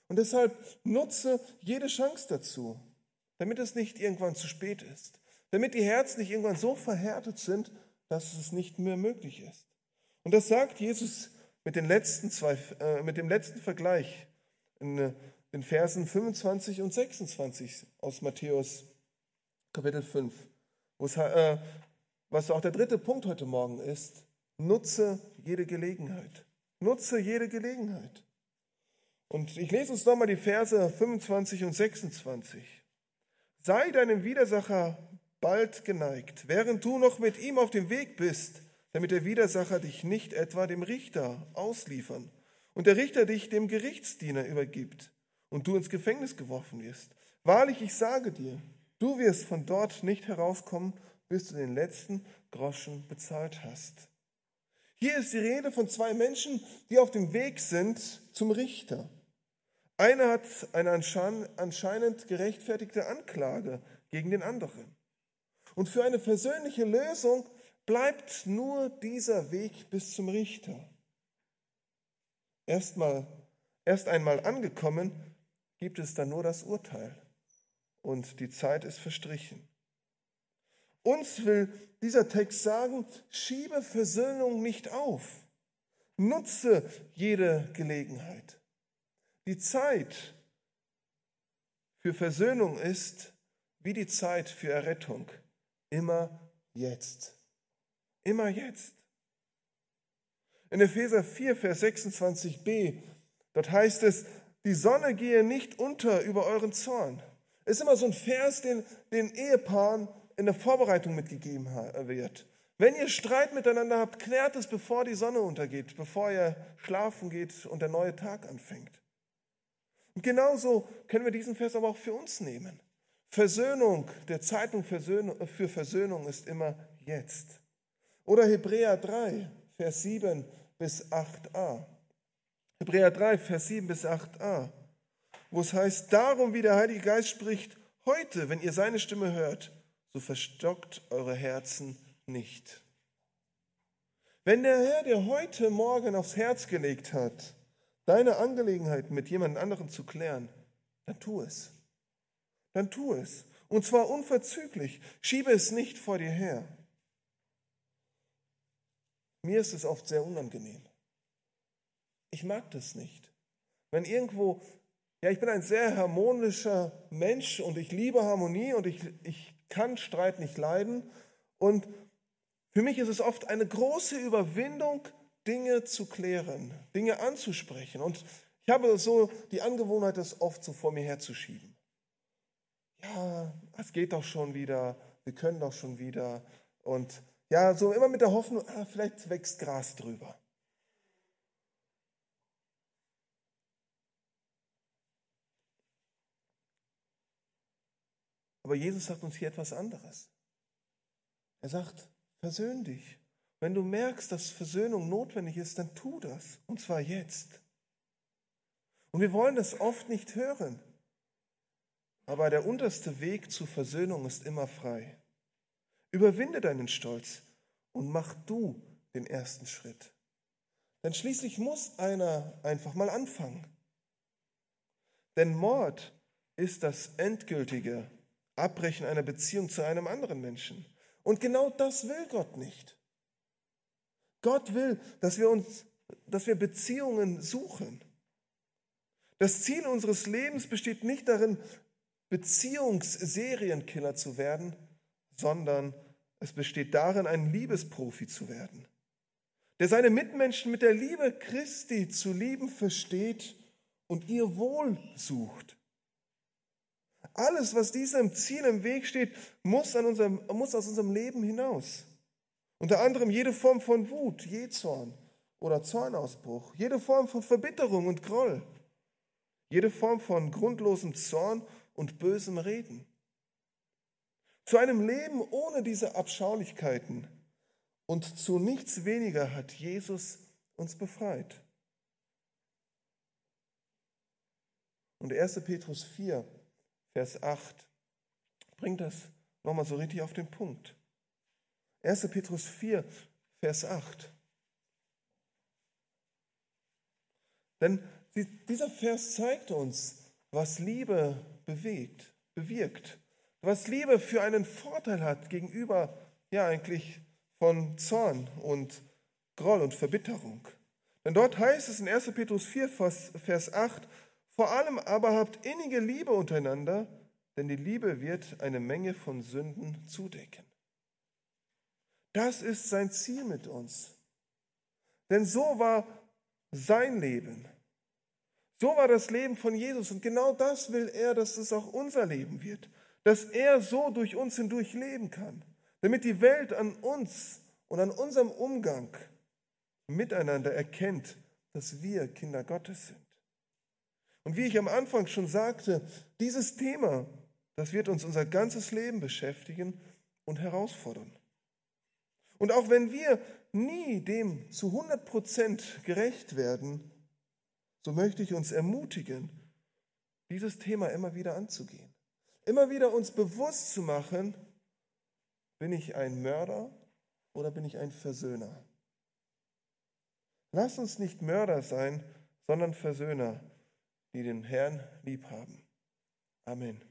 Und 0.09 0.17
deshalb 0.17 0.55
nutze 0.83 1.39
jede 1.61 1.87
Chance 1.87 2.27
dazu, 2.29 2.79
damit 3.37 3.59
es 3.59 3.75
nicht 3.75 3.99
irgendwann 3.99 4.35
zu 4.35 4.47
spät 4.47 4.81
ist, 4.81 5.19
damit 5.51 5.73
die 5.73 5.83
Herzen 5.83 6.19
nicht 6.19 6.31
irgendwann 6.31 6.55
so 6.55 6.75
verhärtet 6.75 7.39
sind, 7.39 7.71
dass 8.09 8.33
es 8.33 8.51
nicht 8.51 8.79
mehr 8.79 8.97
möglich 8.97 9.41
ist. 9.41 9.67
Und 10.23 10.33
das 10.33 10.47
sagt 10.47 10.79
Jesus 10.79 11.31
mit, 11.63 11.75
den 11.75 11.87
letzten 11.87 12.31
zwei, 12.31 12.57
äh, 12.79 13.03
mit 13.03 13.17
dem 13.17 13.29
letzten 13.29 13.59
Vergleich 13.59 14.27
in 14.79 14.97
äh, 14.97 15.13
den 15.53 15.63
Versen 15.63 16.05
25 16.05 16.81
und 16.81 16.93
26 16.93 17.87
aus 17.99 18.21
Matthäus 18.21 18.85
Kapitel 19.73 20.01
5, 20.01 20.33
äh, 20.99 21.57
was 22.29 22.51
auch 22.51 22.61
der 22.61 22.71
dritte 22.71 22.97
Punkt 22.97 23.25
heute 23.25 23.45
Morgen 23.45 23.79
ist. 23.79 24.25
Nutze 24.57 25.19
jede 25.45 25.65
Gelegenheit. 25.65 26.45
Nutze 26.79 27.19
jede 27.19 27.47
Gelegenheit. 27.47 28.23
Und 29.27 29.57
ich 29.57 29.71
lese 29.71 29.91
uns 29.91 30.05
nochmal 30.05 30.27
die 30.27 30.35
Verse 30.35 30.89
25 30.89 31.63
und 31.63 31.73
26. 31.73 32.76
Sei 33.67 33.91
deinem 33.91 34.23
Widersacher 34.23 34.97
bald 35.41 35.83
geneigt, 35.83 36.47
während 36.47 36.85
du 36.85 36.97
noch 36.99 37.19
mit 37.19 37.37
ihm 37.37 37.57
auf 37.59 37.69
dem 37.69 37.89
Weg 37.89 38.15
bist, 38.15 38.61
damit 38.93 39.11
der 39.11 39.25
Widersacher 39.25 39.81
dich 39.81 40.05
nicht 40.05 40.31
etwa 40.31 40.67
dem 40.67 40.83
Richter 40.83 41.45
ausliefern 41.51 42.31
und 42.73 42.87
der 42.87 42.95
Richter 42.95 43.25
dich 43.25 43.49
dem 43.49 43.67
Gerichtsdiener 43.67 44.45
übergibt 44.45 45.11
und 45.49 45.67
du 45.67 45.75
ins 45.75 45.89
Gefängnis 45.89 46.37
geworfen 46.37 46.81
wirst. 46.81 47.13
Wahrlich, 47.43 47.81
ich 47.81 47.93
sage 47.93 48.31
dir, 48.31 48.61
du 48.99 49.19
wirst 49.19 49.43
von 49.43 49.65
dort 49.65 50.01
nicht 50.01 50.29
herauskommen, 50.29 50.93
bis 51.27 51.49
du 51.49 51.55
den 51.55 51.75
letzten 51.75 52.25
Groschen 52.51 53.05
bezahlt 53.09 53.65
hast. 53.65 54.07
Hier 54.95 55.17
ist 55.17 55.33
die 55.33 55.39
Rede 55.39 55.73
von 55.73 55.89
zwei 55.89 56.13
Menschen, 56.13 56.63
die 56.89 56.99
auf 56.99 57.11
dem 57.11 57.33
Weg 57.33 57.59
sind 57.59 57.99
zum 58.31 58.51
Richter. 58.51 59.09
Einer 59.97 60.29
hat 60.29 60.45
eine 60.73 60.91
anscheinend 60.91 62.27
gerechtfertigte 62.27 63.07
Anklage 63.07 63.81
gegen 64.11 64.29
den 64.29 64.43
anderen. 64.43 64.95
Und 65.75 65.89
für 65.89 66.03
eine 66.03 66.19
persönliche 66.19 66.85
Lösung 66.85 67.49
bleibt 67.85 68.45
nur 68.45 68.89
dieser 68.89 69.51
Weg 69.51 69.89
bis 69.89 70.13
zum 70.13 70.29
Richter. 70.29 70.87
Erstmal, 72.67 73.25
erst 73.85 74.07
einmal 74.07 74.39
angekommen, 74.41 75.11
gibt 75.79 75.99
es 75.99 76.13
dann 76.13 76.29
nur 76.29 76.43
das 76.43 76.63
Urteil 76.63 77.15
und 78.01 78.39
die 78.39 78.49
Zeit 78.49 78.83
ist 78.83 78.99
verstrichen. 78.99 79.67
Uns 81.03 81.45
will 81.45 81.71
dieser 82.01 82.27
Text 82.27 82.63
sagen, 82.63 83.05
schiebe 83.29 83.81
Versöhnung 83.81 84.61
nicht 84.61 84.91
auf. 84.91 85.23
Nutze 86.17 86.89
jede 87.13 87.69
Gelegenheit. 87.73 88.59
Die 89.47 89.57
Zeit 89.57 90.35
für 91.99 92.13
Versöhnung 92.13 92.77
ist 92.77 93.31
wie 93.79 93.93
die 93.93 94.05
Zeit 94.05 94.49
für 94.49 94.69
Errettung. 94.69 95.31
Immer 95.89 96.51
jetzt. 96.73 97.33
Immer 98.25 98.49
jetzt. 98.49 98.93
In 100.69 100.81
Epheser 100.81 101.23
4, 101.23 101.55
Vers 101.55 101.81
26b, 101.81 103.01
dort 103.53 103.71
heißt 103.71 104.03
es, 104.03 104.25
die 104.65 104.73
Sonne 104.73 105.15
gehe 105.15 105.45
nicht 105.45 105.79
unter 105.79 106.19
über 106.23 106.45
euren 106.45 106.73
Zorn. 106.73 107.23
Ist 107.63 107.79
immer 107.79 107.95
so 107.95 108.07
ein 108.07 108.13
Vers, 108.13 108.61
den 108.61 108.83
den 109.13 109.33
Ehepaaren 109.33 110.09
in 110.35 110.45
der 110.45 110.55
Vorbereitung 110.55 111.15
mitgegeben 111.15 111.67
wird. 112.07 112.45
Wenn 112.77 112.95
ihr 112.95 113.07
Streit 113.07 113.53
miteinander 113.53 113.97
habt, 113.99 114.19
klärt 114.19 114.57
es, 114.57 114.67
bevor 114.67 115.05
die 115.05 115.15
Sonne 115.15 115.39
untergeht, 115.39 115.95
bevor 115.95 116.31
ihr 116.31 116.57
schlafen 116.75 117.29
geht 117.29 117.65
und 117.65 117.81
der 117.81 117.87
neue 117.87 118.13
Tag 118.13 118.45
anfängt. 118.49 118.91
Und 120.17 120.23
genauso 120.23 120.87
können 121.07 121.25
wir 121.25 121.31
diesen 121.31 121.55
Vers 121.55 121.75
aber 121.75 121.89
auch 121.89 121.95
für 121.95 122.15
uns 122.15 122.39
nehmen. 122.41 122.79
Versöhnung, 123.29 124.09
der 124.27 124.41
Zeitpunkt 124.41 124.87
für 124.87 125.69
Versöhnung 125.69 126.27
ist 126.27 126.47
immer 126.47 126.73
jetzt. 127.05 127.61
Oder 128.25 128.47
Hebräer 128.47 128.97
3, 128.97 129.47
Vers 129.75 130.01
7 130.01 130.43
bis 130.79 131.05
8a. 131.11 131.85
Hebräer 132.79 133.11
3, 133.11 133.37
Vers 133.37 133.67
7 133.67 133.85
bis 133.85 134.07
8a, 134.07 134.71
wo 135.51 135.61
es 135.61 135.73
heißt, 135.73 136.11
darum 136.11 136.51
wie 136.55 136.63
der 136.63 136.77
Heilige 136.77 137.01
Geist 137.01 137.29
spricht, 137.29 137.77
heute, 138.07 138.49
wenn 138.49 138.59
ihr 138.61 138.73
seine 138.73 138.97
Stimme 138.97 139.33
hört, 139.33 139.71
so 140.15 140.19
verstockt 140.19 141.03
eure 141.11 141.35
Herzen 141.35 141.95
nicht. 142.25 142.81
Wenn 144.45 144.63
der 144.63 144.79
Herr 144.79 145.03
dir 145.03 145.27
heute 145.27 145.69
Morgen 145.69 146.15
aufs 146.15 146.35
Herz 146.35 146.65
gelegt 146.65 147.13
hat, 147.13 147.53
deine 148.07 148.37
Angelegenheiten 148.37 149.13
mit 149.13 149.29
jemand 149.29 149.57
anderem 149.57 149.89
zu 149.89 150.03
klären, 150.03 150.49
dann 151.05 151.19
tu 151.19 151.41
es. 151.41 151.71
Dann 152.73 152.89
tu 152.89 153.13
es. 153.13 153.45
Und 153.69 153.85
zwar 153.85 154.09
unverzüglich. 154.09 155.01
Schiebe 155.21 155.51
es 155.51 155.71
nicht 155.71 155.97
vor 155.97 156.17
dir 156.17 156.31
her. 156.31 156.67
Mir 159.43 159.59
ist 159.59 159.73
es 159.73 159.85
oft 159.85 160.07
sehr 160.07 160.25
unangenehm. 160.25 160.81
Ich 162.31 162.43
mag 162.43 162.71
das 162.71 162.95
nicht. 162.95 163.31
Wenn 163.91 164.05
irgendwo, 164.05 164.61
ja, 165.21 165.29
ich 165.29 165.39
bin 165.39 165.49
ein 165.49 165.61
sehr 165.61 165.95
harmonischer 165.95 166.91
Mensch 167.09 167.59
und 167.59 167.77
ich 167.77 167.91
liebe 167.91 168.23
Harmonie 168.23 168.73
und 168.73 168.85
ich, 168.87 169.01
ich 169.23 169.53
kann 169.69 169.97
Streit 169.97 170.39
nicht 170.39 170.57
leiden. 170.57 171.11
Und 171.57 171.87
für 172.73 172.81
mich 172.81 172.97
ist 172.99 173.07
es 173.09 173.21
oft 173.21 173.47
eine 173.47 173.65
große 173.65 174.17
Überwindung, 174.17 175.07
Dinge 175.47 175.83
zu 175.85 176.05
klären, 176.05 176.73
Dinge 176.93 177.19
anzusprechen. 177.19 178.01
Und 178.01 178.23
ich 178.65 178.73
habe 178.73 178.97
so 178.97 179.31
die 179.51 179.61
Angewohnheit, 179.61 180.17
das 180.17 180.41
oft 180.41 180.63
so 180.63 180.73
vor 180.73 180.91
mir 180.91 181.03
herzuschieben. 181.03 181.75
Ja, 183.01 183.53
es 183.77 183.93
geht 183.93 184.11
doch 184.11 184.23
schon 184.23 184.53
wieder, 184.53 184.99
wir 185.23 185.33
können 185.33 185.59
doch 185.59 185.71
schon 185.71 185.97
wieder. 185.97 186.45
Und 186.83 187.23
ja, 187.49 187.73
so 187.73 187.93
immer 187.93 188.09
mit 188.09 188.21
der 188.21 188.31
Hoffnung, 188.31 188.67
ah, 188.67 188.85
vielleicht 188.85 189.29
wächst 189.29 189.59
Gras 189.59 189.95
drüber. 189.95 190.37
Aber 198.63 198.75
Jesus 198.75 199.05
sagt 199.05 199.23
uns 199.23 199.37
hier 199.37 199.47
etwas 199.47 199.71
anderes. 199.71 200.29
Er 201.61 201.69
sagt, 201.69 202.09
versöhn 202.41 202.83
dich. 202.83 203.16
Wenn 203.59 203.73
du 203.73 203.81
merkst, 203.81 204.31
dass 204.31 204.49
Versöhnung 204.49 205.09
notwendig 205.09 205.57
ist, 205.57 205.79
dann 205.79 205.93
tu 205.95 206.19
das. 206.19 206.59
Und 206.67 206.79
zwar 206.79 206.99
jetzt. 206.99 207.59
Und 209.11 209.21
wir 209.21 209.33
wollen 209.33 209.55
das 209.55 209.79
oft 209.79 210.09
nicht 210.09 210.35
hören. 210.35 210.79
Aber 212.25 212.49
der 212.49 212.67
unterste 212.67 213.19
Weg 213.19 213.51
zur 213.51 213.67
Versöhnung 213.67 214.25
ist 214.25 214.45
immer 214.45 214.67
frei. 214.67 215.17
Überwinde 216.11 216.61
deinen 216.61 216.87
Stolz 216.87 217.41
und 217.93 218.09
mach 218.09 218.33
du 218.45 218.81
den 219.15 219.25
ersten 219.25 219.65
Schritt. 219.65 220.11
Denn 221.03 221.13
schließlich 221.13 221.57
muss 221.57 221.97
einer 221.99 222.59
einfach 222.63 222.93
mal 222.93 223.09
anfangen. 223.09 223.65
Denn 225.37 225.55
Mord 225.55 226.13
ist 226.57 226.83
das 226.83 227.11
endgültige 227.17 228.09
Abbrechen 228.55 229.05
einer 229.05 229.23
Beziehung 229.23 229.69
zu 229.69 229.85
einem 229.85 230.07
anderen 230.07 230.41
Menschen. 230.41 230.85
Und 231.23 231.39
genau 231.39 231.69
das 231.69 232.07
will 232.07 232.27
Gott 232.29 232.57
nicht. 232.57 232.96
Gott 234.41 234.73
will, 234.73 234.99
dass 235.19 235.37
wir 235.37 235.49
uns, 235.49 235.85
dass 236.25 236.47
wir 236.47 236.55
Beziehungen 236.55 237.41
suchen. 237.41 238.01
Das 239.39 239.61
Ziel 239.61 239.85
unseres 239.85 240.25
Lebens 240.25 240.67
besteht 240.67 241.03
nicht 241.03 241.27
darin, 241.27 241.57
Beziehungsserienkiller 242.29 244.15
zu 244.15 244.37
werden, 244.37 244.75
sondern 245.35 245.93
es 246.39 246.53
besteht 246.53 246.93
darin, 246.93 247.27
ein 247.27 247.51
Liebesprofi 247.51 248.27
zu 248.27 248.49
werden, 248.49 248.85
der 249.79 249.87
seine 249.87 250.09
Mitmenschen 250.09 250.71
mit 250.71 250.81
der 250.81 250.93
Liebe 250.93 251.31
Christi 251.31 252.09
zu 252.09 252.33
lieben 252.33 252.69
versteht 252.69 253.55
und 254.07 254.27
ihr 254.27 254.55
Wohl 254.55 254.97
sucht. 255.15 255.77
Alles, 257.33 257.75
was 257.75 257.91
diesem 257.91 258.33
Ziel 258.33 258.65
im 258.65 258.83
Weg 258.83 259.05
steht, 259.05 259.35
muss, 259.63 259.95
unserem, 259.95 260.41
muss 260.51 260.73
aus 260.73 260.87
unserem 260.87 261.13
Leben 261.13 261.43
hinaus. 261.43 262.05
Unter 262.79 263.01
anderem 263.01 263.29
jede 263.29 263.53
Form 263.53 263.81
von 263.81 264.09
Wut, 264.09 264.45
Jezorn 264.45 265.13
oder 265.59 265.81
Zornausbruch, 265.81 266.75
jede 266.75 266.99
Form 266.99 267.27
von 267.27 267.41
Verbitterung 267.41 268.07
und 268.07 268.21
Groll, 268.21 268.61
jede 269.69 269.89
Form 269.89 270.19
von 270.19 270.51
grundlosem 270.51 271.15
Zorn 271.15 271.65
und 271.95 272.19
bösem 272.19 272.57
Reden. 272.57 273.05
Zu 274.65 274.77
einem 274.77 275.07
Leben 275.07 275.41
ohne 275.41 275.81
diese 275.81 276.15
Abschaulichkeiten 276.15 277.27
und 278.05 278.37
zu 278.37 278.59
nichts 278.59 279.05
weniger 279.05 279.55
hat 279.55 279.71
Jesus 279.71 280.39
uns 280.75 280.95
befreit. 280.95 281.61
Und 285.19 285.33
1. 285.33 285.63
Petrus 285.63 286.03
4, 286.03 286.45
Vers 287.13 287.41
8 287.41 287.87
bringt 288.77 289.01
das 289.01 289.29
nochmal 289.63 289.85
so 289.85 289.95
richtig 289.95 290.21
auf 290.21 290.33
den 290.33 290.49
Punkt. 290.51 290.96
1. 292.03 292.29
Petrus 292.29 292.65
4, 292.65 293.03
Vers 293.59 293.85
8. 293.85 294.31
Denn 297.81 298.01
dieser 298.67 298.89
Vers 298.89 299.35
zeigt 299.35 299.71
uns, 299.71 300.23
was 300.51 300.79
Liebe 300.79 301.43
bewegt, 301.65 302.33
bewirkt, 302.55 303.19
was 303.61 303.87
Liebe 303.87 304.19
für 304.19 304.41
einen 304.41 304.65
Vorteil 304.65 305.21
hat 305.21 305.49
gegenüber, 305.49 306.17
ja 306.51 306.67
eigentlich 306.67 307.19
von 307.59 307.97
Zorn 307.97 308.49
und 308.61 309.01
Groll 309.55 309.81
und 309.81 309.93
Verbitterung. 309.93 310.67
Denn 311.25 311.33
dort 311.33 311.57
heißt 311.57 311.89
es 311.89 311.99
in 311.99 312.07
1. 312.07 312.31
Petrus 312.33 312.65
4, 312.65 312.89
Vers 312.89 313.73
8, 313.73 314.07
vor 314.49 314.71
allem 314.71 314.97
aber 314.99 315.35
habt 315.35 315.65
innige 315.65 315.99
Liebe 315.99 316.31
untereinander, 316.31 317.07
denn 317.57 317.67
die 317.67 317.75
Liebe 317.75 318.21
wird 318.21 318.61
eine 318.61 318.79
Menge 318.79 319.13
von 319.13 319.41
Sünden 319.41 320.07
zudecken. 320.07 320.63
Das 322.37 322.61
ist 322.61 322.87
sein 322.89 323.09
Ziel 323.09 323.43
mit 323.45 323.65
uns. 323.65 324.15
Denn 325.31 325.43
so 325.43 325.79
war 325.79 326.07
sein 326.71 327.19
Leben. 327.19 327.65
So 328.79 328.89
war 328.89 329.07
das 329.07 329.31
Leben 329.31 329.57
von 329.57 329.73
Jesus. 329.73 330.11
Und 330.11 330.21
genau 330.21 330.53
das 330.53 330.91
will 330.93 331.09
er, 331.09 331.33
dass 331.33 331.57
es 331.57 331.73
auch 331.73 331.91
unser 331.93 332.27
Leben 332.27 332.61
wird. 332.61 332.91
Dass 333.23 333.45
er 333.45 333.81
so 333.81 334.11
durch 334.11 334.35
uns 334.35 334.55
hindurch 334.55 334.93
leben 334.93 335.31
kann. 335.31 335.65
Damit 336.01 336.25
die 336.25 336.39
Welt 336.39 336.73
an 336.73 336.93
uns 336.97 337.61
und 337.87 337.99
an 337.99 338.11
unserem 338.11 338.51
Umgang 338.51 339.09
miteinander 340.05 340.71
erkennt, 340.71 341.39
dass 341.73 342.03
wir 342.03 342.27
Kinder 342.27 342.63
Gottes 342.63 343.07
sind. 343.07 343.25
Und 344.43 344.57
wie 344.57 344.67
ich 344.67 344.77
am 344.77 344.87
Anfang 344.87 345.25
schon 345.25 345.47
sagte, 345.47 346.07
dieses 346.39 346.75
Thema, 346.75 347.25
das 347.75 347.93
wird 347.93 348.09
uns 348.09 348.23
unser 348.23 348.45
ganzes 348.45 348.91
Leben 348.91 349.21
beschäftigen 349.21 349.99
und 350.45 350.59
herausfordern. 350.59 351.36
Und 352.57 352.71
auch 352.71 352.89
wenn 352.89 353.11
wir 353.11 353.39
nie 353.71 354.21
dem 354.21 354.71
zu 354.71 354.87
100 354.87 355.25
Prozent 355.25 356.03
gerecht 356.03 356.55
werden, 356.55 357.11
so 358.05 358.11
möchte 358.11 358.43
ich 358.43 358.53
uns 358.53 358.71
ermutigen, 358.71 359.49
dieses 360.49 360.79
Thema 360.79 361.07
immer 361.07 361.35
wieder 361.35 361.55
anzugehen. 361.55 362.13
Immer 362.65 362.89
wieder 362.89 363.13
uns 363.13 363.31
bewusst 363.31 363.93
zu 363.93 364.01
machen, 364.01 364.53
bin 365.79 365.91
ich 365.91 366.15
ein 366.15 366.41
Mörder 366.41 366.89
oder 367.53 367.71
bin 367.71 367.85
ich 367.85 367.97
ein 367.97 368.11
Versöhner? 368.11 368.83
Lass 370.71 370.97
uns 370.97 371.19
nicht 371.19 371.41
Mörder 371.41 371.81
sein, 371.81 372.23
sondern 372.65 372.93
Versöhner 372.93 373.61
die 374.37 374.43
den 374.43 374.63
Herrn 374.63 375.03
lieb 375.23 375.45
haben. 375.49 375.83
Amen. 376.65 377.01